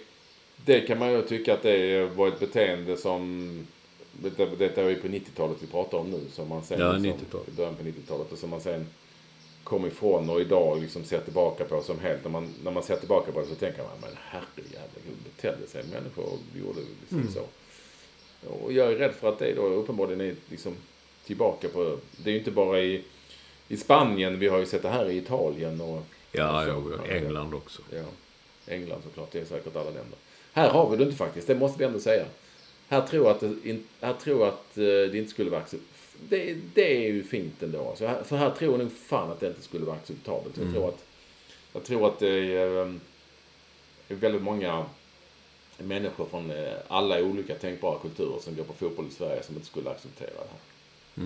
[0.56, 3.66] det kan man ju tycka att det var ett beteende som...
[4.58, 6.20] Detta, är ju på 90-talet vi pratar om nu.
[6.32, 7.48] Som man sen, Ja, liksom, 90-talet.
[7.48, 8.32] I början på 90-talet.
[8.32, 8.86] Och som man sen
[9.64, 12.24] kom ifrån och idag liksom ser tillbaka på som helt.
[12.24, 15.66] När man, när man ser tillbaka på det så tänker man, men herrejävlar hur betedde
[15.66, 17.46] sig människor och gjorde liksom så.
[18.48, 20.74] Och jag är rädd för att det då uppenbarligen är liksom
[21.26, 21.98] tillbaka på...
[22.16, 23.04] Det är ju inte bara i,
[23.68, 26.02] i Spanien, vi har ju sett det här i Italien och...
[26.32, 26.98] Ja, och så.
[27.08, 27.82] ja England också.
[27.90, 28.04] Ja,
[28.66, 29.32] England såklart.
[29.32, 30.18] Det är säkert alla länder.
[30.54, 31.46] Här har vi det inte faktiskt.
[31.46, 32.26] Det måste vi ändå säga.
[32.88, 35.62] Här tror jag att det, här tror att eh, det inte skulle vara
[36.28, 37.94] det, det är ju fint ändå.
[37.98, 40.56] Så här, för här tror jag nog fan att det inte skulle vara acceptabelt.
[40.56, 41.04] Jag, tror, att,
[41.72, 42.92] jag tror att det är, eh,
[44.08, 44.86] väldigt många
[45.78, 49.66] människor från eh, alla olika tänkbara kulturer som går på fotboll i Sverige som inte
[49.66, 51.24] skulle acceptera det här.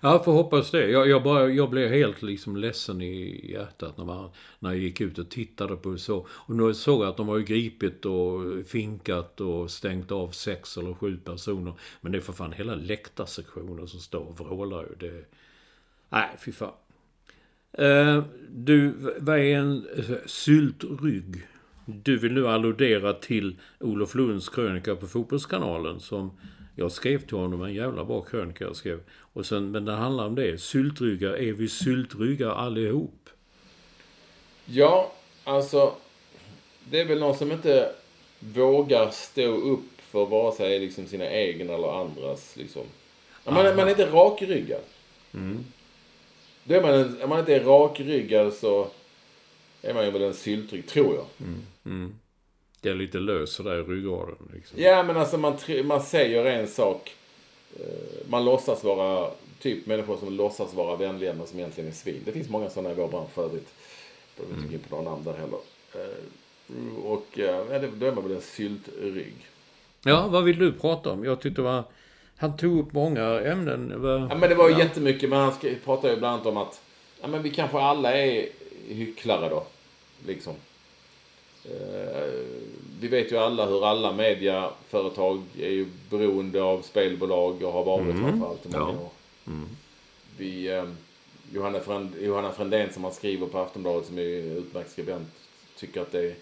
[0.00, 0.90] Ja, får hoppas det.
[0.90, 5.00] Jag, jag, bara, jag blev helt liksom ledsen i hjärtat när, man, när jag gick
[5.00, 6.26] ut och tittade på det så.
[6.30, 10.76] Och nu såg jag att de har ju gripit och finkat och stängt av sex
[10.76, 11.72] eller sju personer.
[12.00, 15.08] Men det är för fan hela läktarsektionen som står och vrålar ju.
[15.08, 15.24] Det...
[16.08, 16.72] Nej, fy fan.
[17.72, 21.46] Eh, du, vad är en eh, syltrygg?
[21.84, 26.30] Du vill nu alludera till Olof Lunds krönika på Fotbollskanalen som
[26.76, 29.00] jag skrev till honom, en jävla bra krönika jag skrev.
[29.32, 33.28] Och sen, men det handlar om det, syltryggar, är vi syltryggar allihop?
[34.66, 35.12] Ja,
[35.44, 35.92] alltså.
[36.90, 37.92] Det är väl någon som inte
[38.40, 42.82] vågar stå upp för vare sig liksom sina egna eller andras liksom.
[43.44, 44.80] Om man, man är inte rakryggad.
[46.64, 48.88] Då är man, en- om man inte är rakryggad så
[49.82, 51.24] är man ju väl en syltrygg, tror jag.
[51.82, 52.25] Det
[52.90, 54.34] är lite lös sådär i ryggraden.
[54.54, 54.80] Liksom.
[54.82, 57.14] Ja, men alltså man, man säger en sak.
[57.80, 57.84] eh,
[58.28, 59.30] Man låtsas vara,
[59.60, 62.22] typ människor som låtsas vara vänliga men som egentligen är svin.
[62.24, 63.68] Det finns många sådana i vår bransch för övrigt.
[64.36, 65.58] Behöver inte gå in på några namn där heller.
[65.94, 69.34] Eh, Och eh, ja, det- då är man väl en syltrygg.
[70.04, 71.24] Ja, vad vill du prata om?
[71.24, 71.84] Jag tyckte det var...
[72.36, 73.90] Han tog upp många ämnen.
[74.30, 75.52] Ja, men det var ju jättemycket, men han
[75.84, 76.80] pratar ju bland annat om att
[77.20, 78.48] ja, men vi kanske alla är
[78.88, 79.66] hycklare då.
[80.26, 80.54] Liksom.
[83.00, 88.16] Vi vet ju alla hur alla mediaföretag är ju beroende av spelbolag och har varit
[88.20, 89.00] framförallt i många Ja.
[89.00, 89.10] år.
[90.38, 90.84] Vi, eh,
[92.22, 95.28] Johanna, Frändén som han skriver på Aftonbladet som är utmärkt skribent
[95.78, 96.34] tycker att det är,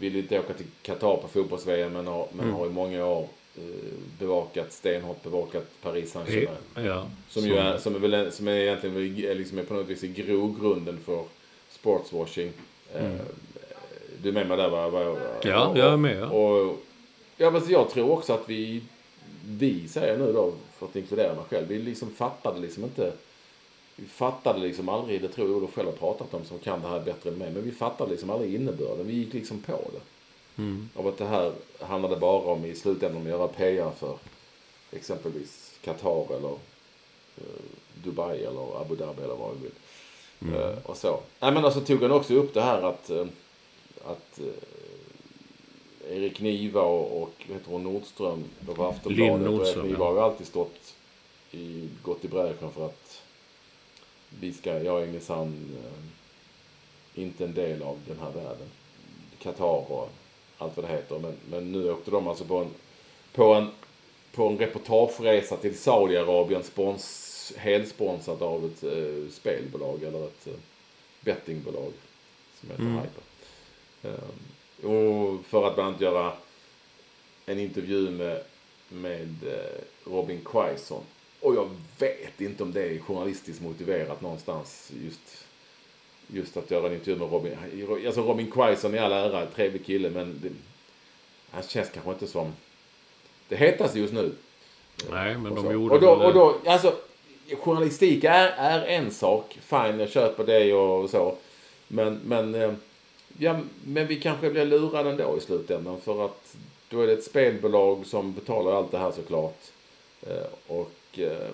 [0.00, 3.62] vill inte åka till Qatar på fotbolls-VM men, har, men har i många år eh,
[4.18, 6.86] bevakat, stenhårt bevakat Paris Saint-Germain.
[6.86, 7.06] Ja.
[7.28, 10.98] Som ju är, som är, väl, som är egentligen liksom är på något vis grogrunden
[11.04, 11.24] för
[11.70, 12.52] sportswashing.
[12.94, 13.10] Eh,
[14.22, 14.88] Du är med mig där va?
[14.88, 15.16] va?
[15.42, 16.26] Ja, jag är med, ja.
[16.26, 16.76] Och,
[17.36, 18.82] ja, men jag tror också att vi,
[19.44, 23.12] vi säger nu då, för att inkludera mig själv, vi liksom fattade liksom inte
[23.96, 26.88] vi fattade liksom aldrig, det tror jag Olof själv har pratat om som kan det
[26.88, 29.06] här bättre än mig, men vi fattade liksom aldrig innebörden.
[29.06, 30.00] Vi gick liksom på det.
[30.94, 34.16] Av att det här handlade bara om i slutändan att göra PR för
[34.90, 36.52] exempelvis Qatar eller
[37.36, 37.62] eh,
[38.04, 39.72] Dubai eller Abu Dhabi eller vad vi vill.
[40.54, 41.20] Eh, och så.
[41.40, 43.26] Nej men alltså tog han också upp det här att, eh,
[44.04, 49.46] att eh, Erik Niva och, och heter hon, Nordström, då på Aftonbladet.
[49.46, 50.94] Och Nordström, Erik Niva har ju alltid stått
[51.50, 53.22] i, gått i bräschen för att
[54.40, 58.68] vi ska, jag är minsann eh, inte en del av den här världen.
[59.38, 60.10] Qatar och
[60.58, 61.18] allt vad det heter.
[61.18, 62.70] Men, men nu åkte de alltså på en,
[63.32, 63.70] på en,
[64.32, 70.52] på en reportageresa till Saudiarabien spons, helsponsrat av ett eh, spelbolag eller ett eh,
[71.20, 71.92] bettingbolag
[72.60, 73.29] som heter Hyper.
[74.02, 76.32] Eh, och för att bland annat göra
[77.46, 78.42] en intervju med,
[78.88, 81.02] med eh, Robin Quaison.
[81.40, 85.46] Och jag vet inte om det är journalistiskt motiverat någonstans just
[86.32, 87.56] just att göra en intervju med Robin.
[88.06, 90.48] Alltså Robin Quaison i all ära, trevlig kille, men det,
[91.50, 92.52] han känns kanske inte som
[93.48, 94.32] det hetaste just nu.
[95.10, 96.94] Nej, men de gjorde och, då, och då, alltså,
[97.58, 99.58] journalistik är, är en sak.
[99.62, 101.36] Fine, jag köper det och så.
[101.88, 102.72] Men, men, eh,
[103.40, 106.00] ja, men vi kanske blir lurade ändå i slutändan.
[106.00, 106.56] För att
[106.88, 109.58] då är det ett spelbolag som betalar allt det här såklart.
[110.22, 111.48] Eh, och eh,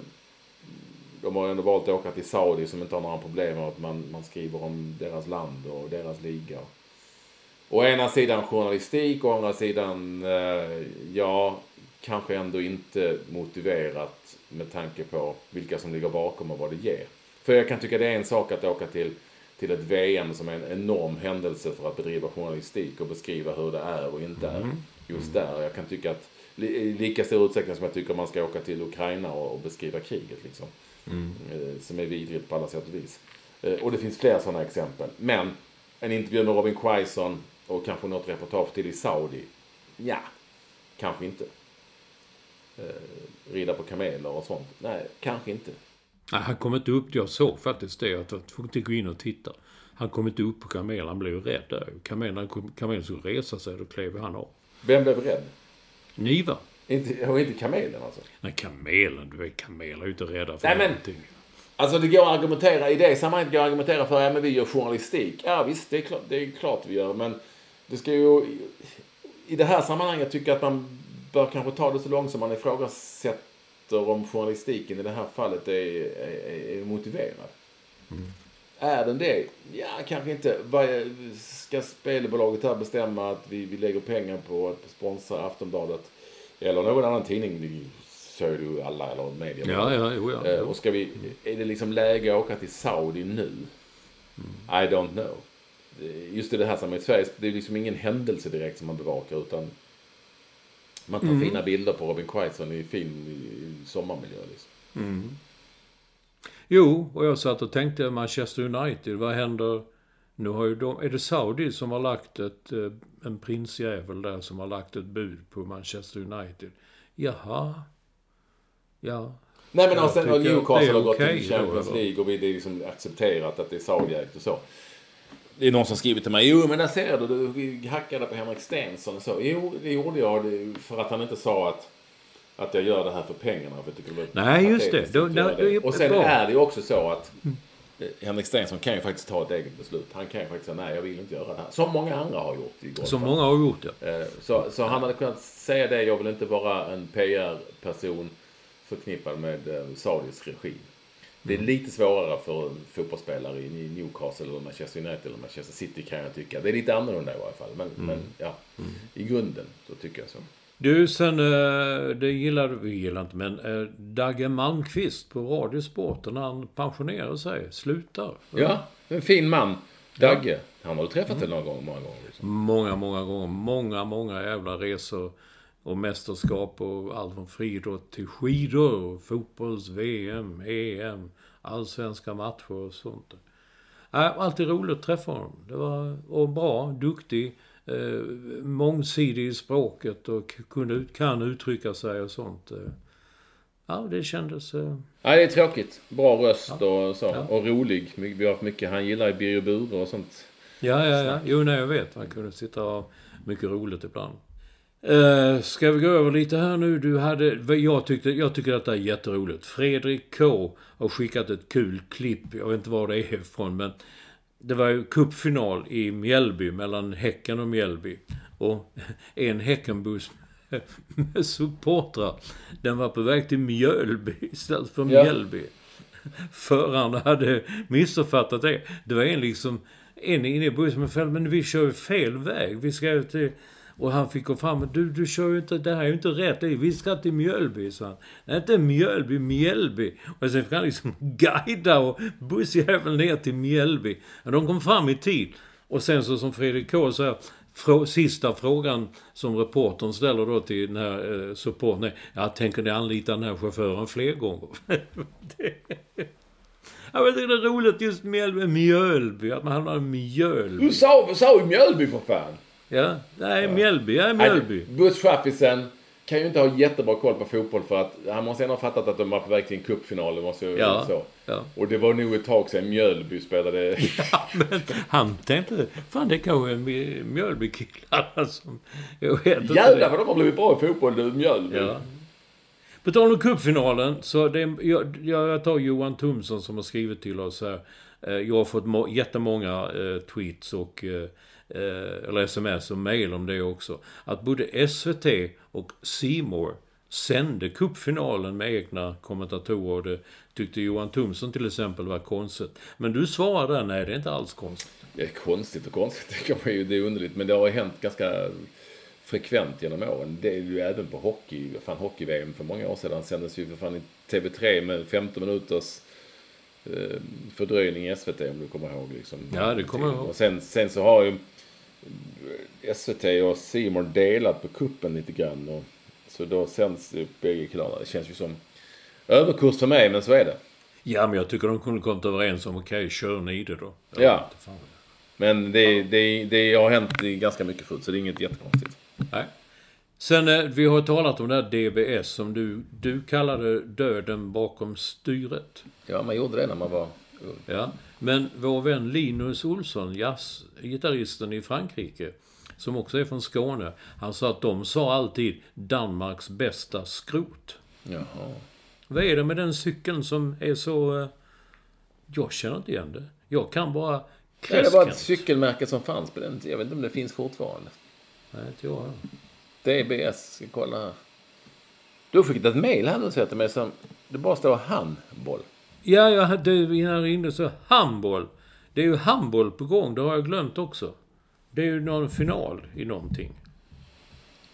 [1.22, 3.78] de har ändå valt att åka till Saudi som inte har några problem med att
[3.78, 6.58] man, man skriver om deras land och deras liga.
[7.68, 10.82] Å ena sidan journalistik, å andra sidan, eh,
[11.12, 11.58] ja,
[12.00, 17.04] kanske ändå inte motiverat med tanke på vilka som ligger bakom och vad det ger.
[17.42, 19.10] För jag kan tycka det är en sak att åka till,
[19.58, 23.72] till ett VM som är en enorm händelse för att bedriva journalistik och beskriva hur
[23.72, 24.70] det är och inte är
[25.08, 25.62] just där.
[25.62, 28.82] Jag kan tycka att i lika stor utsträckning som jag tycker man ska åka till
[28.82, 30.66] Ukraina och, och beskriva kriget liksom.
[31.52, 33.20] Eh, Som är vidrigt på alla sätt och vis.
[33.62, 35.10] Eh, Och det finns fler sådana exempel.
[35.16, 35.50] Men
[36.00, 39.42] en intervju med Robin Quaison och kanske något reportage till i Saudi.
[39.96, 40.18] Ja,
[40.96, 41.44] kanske inte.
[42.78, 42.84] Eh,
[43.52, 44.66] rida på kameler och sånt.
[44.78, 45.70] Nej, kanske inte.
[46.32, 47.14] Nej, han kom inte upp.
[47.14, 48.14] Jag såg faktiskt det.
[48.14, 49.52] Att jag tvungen att gå in och titta.
[49.94, 51.06] Han kom inte upp på kamelen.
[51.08, 51.88] Han blev rädd där.
[52.02, 52.48] Kamelen,
[52.78, 53.76] kamelen skulle resa sig.
[53.76, 54.48] Då klev han av.
[54.80, 55.42] Vem blev rädd?
[56.14, 56.56] Niva.
[56.86, 58.20] Inte, och inte kamelen alltså.
[58.40, 59.30] Nej, kamelen.
[59.30, 61.16] Du vet, kameler är ju inte rädda för Nej, men- någonting.
[61.78, 64.48] Alltså det går att argumentera, i det sammanhanget går att argumentera för, ja men vi
[64.48, 65.40] gör journalistik.
[65.44, 67.34] Ja visst, det är klart, det är klart vi gör, men
[67.86, 68.42] det ska ju,
[69.46, 70.98] i det här sammanhanget tycker jag att man
[71.32, 73.38] bör kanske ta det så långt som man ifrågasätter
[73.86, 77.48] efter om journalistiken i det här fallet är, är, är motiverad.
[78.78, 79.44] Är den det?
[79.72, 80.50] Ja, kanske inte.
[80.72, 86.00] Är- Ska spelbolaget här bestämma att vi, vi lägger pengar på att sponsra Aftonbladet
[86.60, 87.60] eller någon annan tidning?
[87.60, 89.64] Det säger ju alla eller media.
[89.68, 90.46] Ja, ja, jo, ja.
[90.50, 91.08] Eh, Och ska vi,
[91.44, 93.50] är det liksom läge att åka till Saudi nu?
[94.68, 95.36] I don't know.
[96.32, 99.36] Just i det här sammanhanget, Sverige, det är liksom ingen händelse direkt som man bevakar
[99.36, 99.70] utan
[101.06, 104.38] man tar fina bilder på Robin Quaison i fin i sommarmiljö.
[104.50, 105.30] Liksom.
[106.68, 109.82] Jo, och jag satt och tänkte Manchester United, vad händer?
[110.34, 112.92] Nu har ju de, är det Saudi som har lagt ett, eh,
[113.24, 116.70] en prinsjävel där som har lagt ett bud på Manchester United?
[117.14, 117.74] Jaha.
[119.00, 119.32] Ja.
[119.72, 121.90] Nej men och sen har Newcastle har gått okej till Champions?
[121.90, 124.58] League och vi, det är liksom accepterat att det är Saudi-ägt och så.
[125.58, 127.26] Det är någon som skrivit till mig, jo men där ser du,
[127.80, 129.36] du hackade på Henrik Stenson och så.
[129.40, 130.42] Jo, det gjorde jag
[130.80, 131.88] för att han inte sa att,
[132.56, 133.76] att jag gör det här för pengarna.
[133.84, 135.12] För jag det Nej, just det.
[135.12, 136.22] Då- nej, det Och sen bra.
[136.24, 137.32] är det ju också så att
[137.98, 140.06] eh, Henrik Stenson kan ju faktiskt ta ett eget beslut.
[140.12, 141.70] Han kan ju faktiskt säga nej, jag vill inte göra det här.
[141.70, 143.06] Som många andra har gjort i.
[143.06, 144.20] Som många har gjort det.
[144.20, 148.30] Eh, Så, så han hade kunnat säga det, jag vill inte vara en PR-person
[148.88, 150.78] förknippad med eh, Saudis regim.
[151.46, 156.18] Det är lite svårare för fotbollsspelare i Newcastle eller Manchester United eller Manchester City kan
[156.18, 156.60] jag tycka.
[156.60, 157.70] Det är lite annorlunda i varje fall.
[157.76, 158.56] Men, men ja,
[159.14, 160.38] i grunden så tycker jag så.
[160.78, 166.40] Du, sen, eh, det gillar vi gillar inte, men eh, Dagge Malmqvist på Radiosporten, när
[166.40, 168.34] han pensionerar sig, slutar.
[168.50, 169.76] Ja, en fin man.
[170.18, 170.58] Dagge.
[170.82, 171.50] Han har du träffat mm.
[171.50, 172.20] några gånger, många gånger.
[172.26, 172.48] Liksom.
[172.48, 173.46] Många, många gånger.
[173.46, 175.32] Många, många jävla resor
[175.86, 181.30] och mästerskap och allt från friidrott till skidor, och fotbolls, VM, EM,
[181.62, 183.34] allsvenska matcher och sånt.
[184.12, 185.52] Äh, alltid roligt att träffa honom.
[185.68, 188.20] Det var och bra, duktig, eh,
[188.62, 192.72] mångsidig i språket och kunde, kan uttrycka sig och sånt.
[193.86, 194.74] Ja, det kändes...
[194.74, 196.00] Eh, Nej, det är tråkigt.
[196.08, 197.46] Bra röst och så.
[197.48, 198.12] Och rolig.
[198.16, 198.90] Vi har haft mycket.
[198.90, 200.44] Han gillar ju Birger Bure och sånt.
[200.80, 201.40] Ja, ja, ja.
[201.44, 202.16] Jo, nej, jag vet.
[202.16, 203.10] Man kunde sitta och ha
[203.44, 204.34] mycket roligt ibland.
[205.08, 206.98] Uh, ska vi gå över lite här nu?
[206.98, 209.66] Du hade, jag, tyckte, jag tycker att det är jätteroligt.
[209.66, 212.54] Fredrik K har skickat ett kul klipp.
[212.54, 213.90] Jag vet inte var det är ifrån, men
[214.58, 218.18] det var ju cupfinal i Mjällby mellan Häcken och Mjällby.
[218.58, 218.96] Och
[219.34, 220.30] en Häckenbuss
[221.14, 222.40] med supportrar,
[222.82, 225.22] den var på väg till Mjölby istället för Ja.
[225.22, 225.62] Mjällby.
[226.52, 228.80] Föraren hade missuppfattat det.
[229.04, 229.80] Det var en liksom,
[230.16, 232.78] en inne i bussen med fel, men vi kör ju fel väg.
[232.78, 233.50] Vi ska ju till...
[233.98, 236.28] Och han fick gå fram du, du kör ju inte, det här är ju inte
[236.28, 236.60] rätt.
[236.60, 238.16] Det är- Vi ska till Mjölby, sa han.
[238.44, 240.14] Nej, inte Mjölby, Mjällby.
[240.40, 244.18] Och sen fick han liksom guida och bussjäveln ner till Mjällby.
[244.44, 245.52] Men de kom fram i tid.
[245.88, 247.38] Och sen så som Fredrik K sa,
[247.74, 252.82] frå, sista frågan som reportern ställer då till den här eh, supporten är, ja, tänker
[252.82, 254.68] ni anlita den här chauffören fler gånger?
[254.86, 255.74] det,
[257.12, 260.86] jag tycker det är roligt just Mjölby, Mjölby, att man hamnar i Mjölby.
[260.86, 262.52] Du sa, sa ju Mjölby för fan!
[262.88, 264.84] Ja, nej, Mjällby, ja, Mjölby.
[264.84, 265.84] Busschaffisen
[266.24, 269.08] kan ju inte ha jättebra koll på fotboll för att han måste ändå ha fattat
[269.08, 270.36] att de var på väg till en cupfinal.
[270.36, 271.22] Det måste ju Ja, så.
[271.46, 271.64] ja.
[271.74, 273.96] Och det var nog ett tag sedan Mjölby spelade.
[274.54, 278.78] Men han tänkte, fan det kanske är Mj- Mjölbykillarna som...
[279.20, 279.74] Jag vet inte.
[279.74, 281.76] Jävlar vad de har blivit bra i fotboll nu, Mjölby.
[281.76, 281.96] Ja.
[283.04, 287.40] På tal om cupfinalen, så det, jag, jag tar Johan Tumsson som har skrivit till
[287.40, 287.80] oss här.
[288.22, 291.28] Eh, Jag har fått må, jättemånga eh, tweets och eh,
[291.68, 293.98] eller sms och mail om det också.
[294.24, 295.26] Att både SVT
[295.72, 296.74] och Seymour
[297.08, 300.10] sände cupfinalen med egna kommentatorer.
[300.10, 300.20] Det
[300.54, 302.78] tyckte Johan Tumsson till exempel var konstigt.
[302.96, 304.92] Men du svarade där, nej det är inte alls konstigt.
[305.12, 307.36] Det är konstigt och konstigt, det kan man ju, det är underligt.
[307.36, 308.48] Men det har hänt ganska
[309.24, 310.38] frekvent genom åren.
[310.40, 311.70] Det är ju även på hockey.
[311.84, 314.00] Fan, hockey-VM för många år sedan sändes ju för fan i
[314.30, 316.00] TV3 med 15 minuters
[316.84, 317.20] eh,
[317.54, 319.08] fördröjning i SVT om du kommer ihåg.
[319.14, 319.38] Liksom.
[319.54, 320.28] Ja, det kommer jag ihåg.
[320.28, 321.36] Och sen, sen så har ju
[322.94, 325.68] SVT och Simon delat på kuppen lite grann.
[325.68, 325.84] Och,
[326.28, 327.98] så då sänds det bägge kanalerna.
[327.98, 328.56] Det känns ju som
[329.28, 330.56] överkurs för mig, men så är det.
[331.02, 333.92] Ja, men jag tycker de kunde kommit överens om, okej, kör ni det då.
[334.10, 334.50] Jag Ja.
[335.36, 338.96] Men det, det, det har hänt ganska mycket förut, så det är inget jättekonstigt.
[339.32, 339.44] Nej.
[340.18, 344.96] Sen, eh, vi har talat om det här DBS som du, du kallade döden bakom
[344.96, 345.84] styret.
[346.06, 347.08] Ja, man gjorde det när man var.
[347.66, 347.92] Ja.
[348.18, 352.32] Men vår vän Linus Olsson, jazzgitarristen i Frankrike,
[352.76, 357.78] som också är från Skåne, han sa att de sa alltid Danmarks bästa skrot.
[358.02, 358.52] Jaha.
[359.08, 361.20] Vad är det med den cykeln som är så...
[361.20, 361.28] eh,
[362.34, 363.24] Jag känner inte igen det.
[363.48, 364.20] Jag kan bara
[364.70, 366.70] Ja, det var ett cykelmärke som fanns på den tiden.
[366.70, 367.90] Jag vet inte om det finns fortfarande.
[368.50, 369.12] Nej, inte jag.
[369.82, 371.12] DBS, ska kolla här.
[372.30, 373.92] Du skickat ett mejl här nu så till mig som
[374.28, 375.60] det bara står handboll.
[376.08, 378.46] Ja, jag hade innan jag ringde så handboll.
[378.94, 381.12] Det är ju handboll på gång, det har jag glömt också.
[381.70, 383.52] Det är ju någon final i någonting.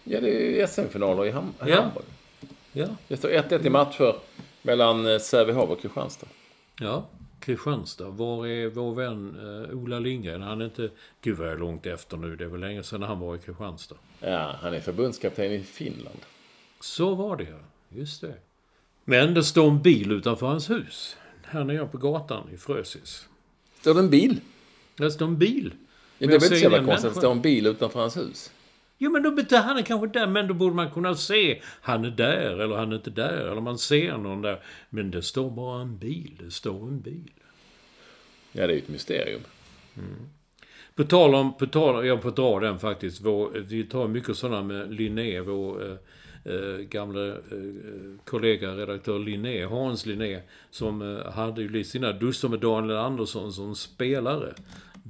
[0.03, 1.81] Ja, det är ju SM-finaler i ham- Ja.
[1.81, 2.03] handboll.
[2.71, 4.15] Ja, Det står 1-1 i matcher
[4.61, 6.27] mellan eh, Sävehof och Kristianstad.
[6.79, 7.05] ja.
[7.39, 8.09] Kristianstad.
[8.09, 9.35] Var är vår vän
[9.69, 10.41] eh, Ola Lindgren?
[10.41, 10.89] Han är inte...
[11.21, 12.35] Gud vad jag är långt efter nu.
[12.35, 13.95] Det är väl länge sedan han var i Kristianstad.
[14.19, 16.19] Ja, han är förbundskapten i Finland.
[16.79, 17.57] Så var det ja.
[17.97, 18.33] Just det.
[19.05, 21.17] Men det står en bil utanför hans hus.
[21.53, 23.27] Här nere på gatan i Frösis.
[23.81, 24.41] Står det en bil?
[24.95, 25.73] Det står en bil.
[26.17, 28.17] Ja, det är väl inte så jävla konstigt att det står en bil utanför hans
[28.17, 28.51] hus?
[28.97, 32.05] Jo, men då betyder han är kanske där, men då borde man kunna se han
[32.05, 34.63] är där eller han är inte där, eller man ser någon där.
[34.89, 37.31] Men det står bara en bil, det står en bil.
[38.51, 39.41] Ja, det är ju ett mysterium.
[40.95, 44.63] På tal om, på tal, jag får dra den faktiskt, vår, vi tar mycket sådana
[44.63, 45.97] med Linné, vår eh,
[46.43, 47.37] eh, gamla eh,
[48.25, 53.75] kollega, redaktör Linné, Hans Linné, som eh, hade ju sina duster med Daniel Andersson som
[53.75, 54.53] spelare.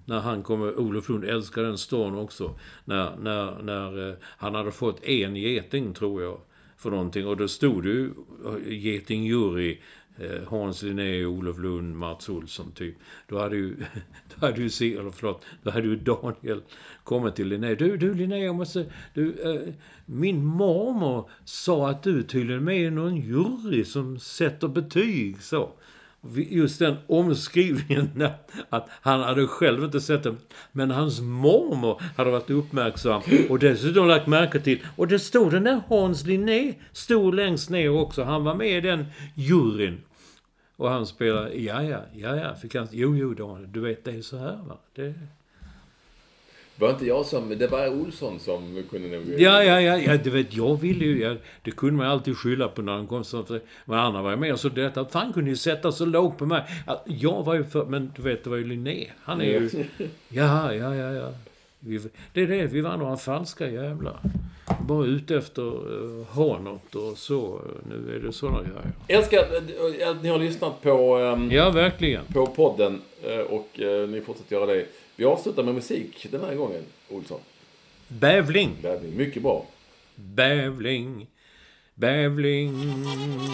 [0.06, 2.60] När han kommer, Olof Lund älskar den storyn också.
[2.86, 6.40] När, när, när eh, han hade fått en geting, tror jag,
[6.78, 7.28] för någonting.
[7.28, 8.06] Och då stod det ju
[8.46, 9.80] eh, getingjury,
[10.20, 12.96] Eh, Hans Linné, Olof Lund, Mats Olsson typ.
[13.28, 13.76] Då hade ju,
[14.40, 16.62] då hade ju, Se- eller förlåt, då hade ju Daniel
[17.04, 17.76] kommit till Linné.
[17.76, 19.74] Du, du Linné, jag måste, du, eh,
[20.06, 25.70] min mormor sa att du tydligen är med i någon jury som sätter betyg så.
[26.36, 28.28] Just den omskrivningen
[28.70, 30.36] att han hade själv inte sett det.
[30.72, 34.80] Men hans mormor hade varit uppmärksam och dessutom lagt märke till.
[34.96, 38.24] Och det stod den där Hans Linné stod längst ner också.
[38.24, 39.06] Han var med i den
[39.36, 40.02] juryn.
[40.76, 44.12] Och han spelade, ja ja, ja ja, fick han, jo jo Daniel, du vet det
[44.12, 44.78] är så här va.
[44.96, 45.14] Det,
[46.84, 47.58] var inte jag som...
[47.58, 49.24] Det var Olsson som kunde nog...
[49.38, 52.68] Ja, ja, ja, ja, du vet, jag ville ju, ja, det kunde man alltid skylla
[52.68, 53.46] på när han kom så,
[53.86, 56.64] men andra var ju med så detta, fan kunde ju sätta så lågt på mig.
[56.88, 59.08] Ja, Jag var ju för, men du vet, det var ju Linné.
[59.24, 59.70] Han är ju,
[60.30, 61.30] ja, ja, ja, ja.
[61.80, 62.00] Vi,
[62.34, 64.20] det är det, vi var några falska jävlar.
[64.88, 67.62] Bara ute efter uh, ha något och så.
[67.90, 68.92] Nu är det sådana grejer.
[69.08, 69.40] Älskar
[70.02, 72.26] eh, att ni har lyssnat på, ehm, Ja, verkligen.
[72.34, 74.86] på podden eh, och eh, ni fortsätter göra det.
[75.16, 77.40] Vi avslutar med musik den här gången, Olsson.
[78.08, 79.18] Bävling, Bävling.
[79.18, 79.66] Mycket bra.
[80.16, 81.28] bävling,
[81.96, 82.74] bävling,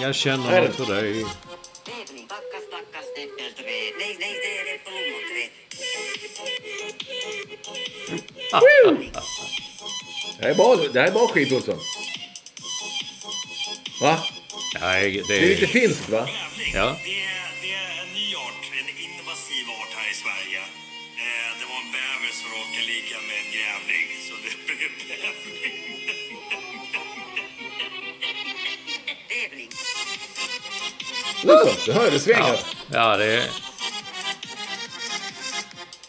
[0.01, 1.25] jag känner är något för dig.
[1.83, 1.91] Det
[10.41, 11.79] är här är bra, det här är bra skit, Olsson.
[14.01, 14.19] Va?
[14.81, 16.29] Nej, det, Det är lite finskt, va?
[16.73, 16.95] Ja.
[17.03, 18.89] Det är, det är en ny art, en
[19.19, 20.61] invasiv art här i Sverige.
[21.25, 24.91] Eh, det var en bäver som råkade ligga med en grävling, så det blev
[29.29, 29.69] bävling.
[31.43, 32.59] Olsson, du hör det svänger.
[32.91, 33.43] Ja, det är...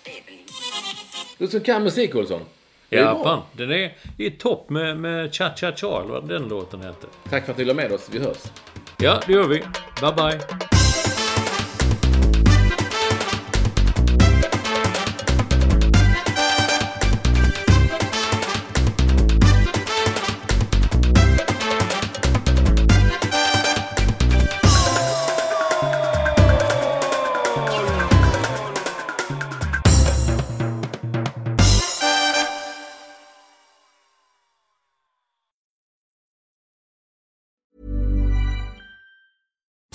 [0.05, 0.47] Tävling.
[1.39, 2.41] Du som kan musik, Olsson.
[2.89, 3.43] Det Ja, fan.
[3.53, 7.07] Den är i topp med, med Cha Cha Cha, eller vad den låten hette.
[7.31, 8.09] Tack för att ni la med oss.
[8.13, 8.39] Vi hörs.
[8.99, 9.59] Ja, det gör vi.
[10.01, 10.70] Bye, bye.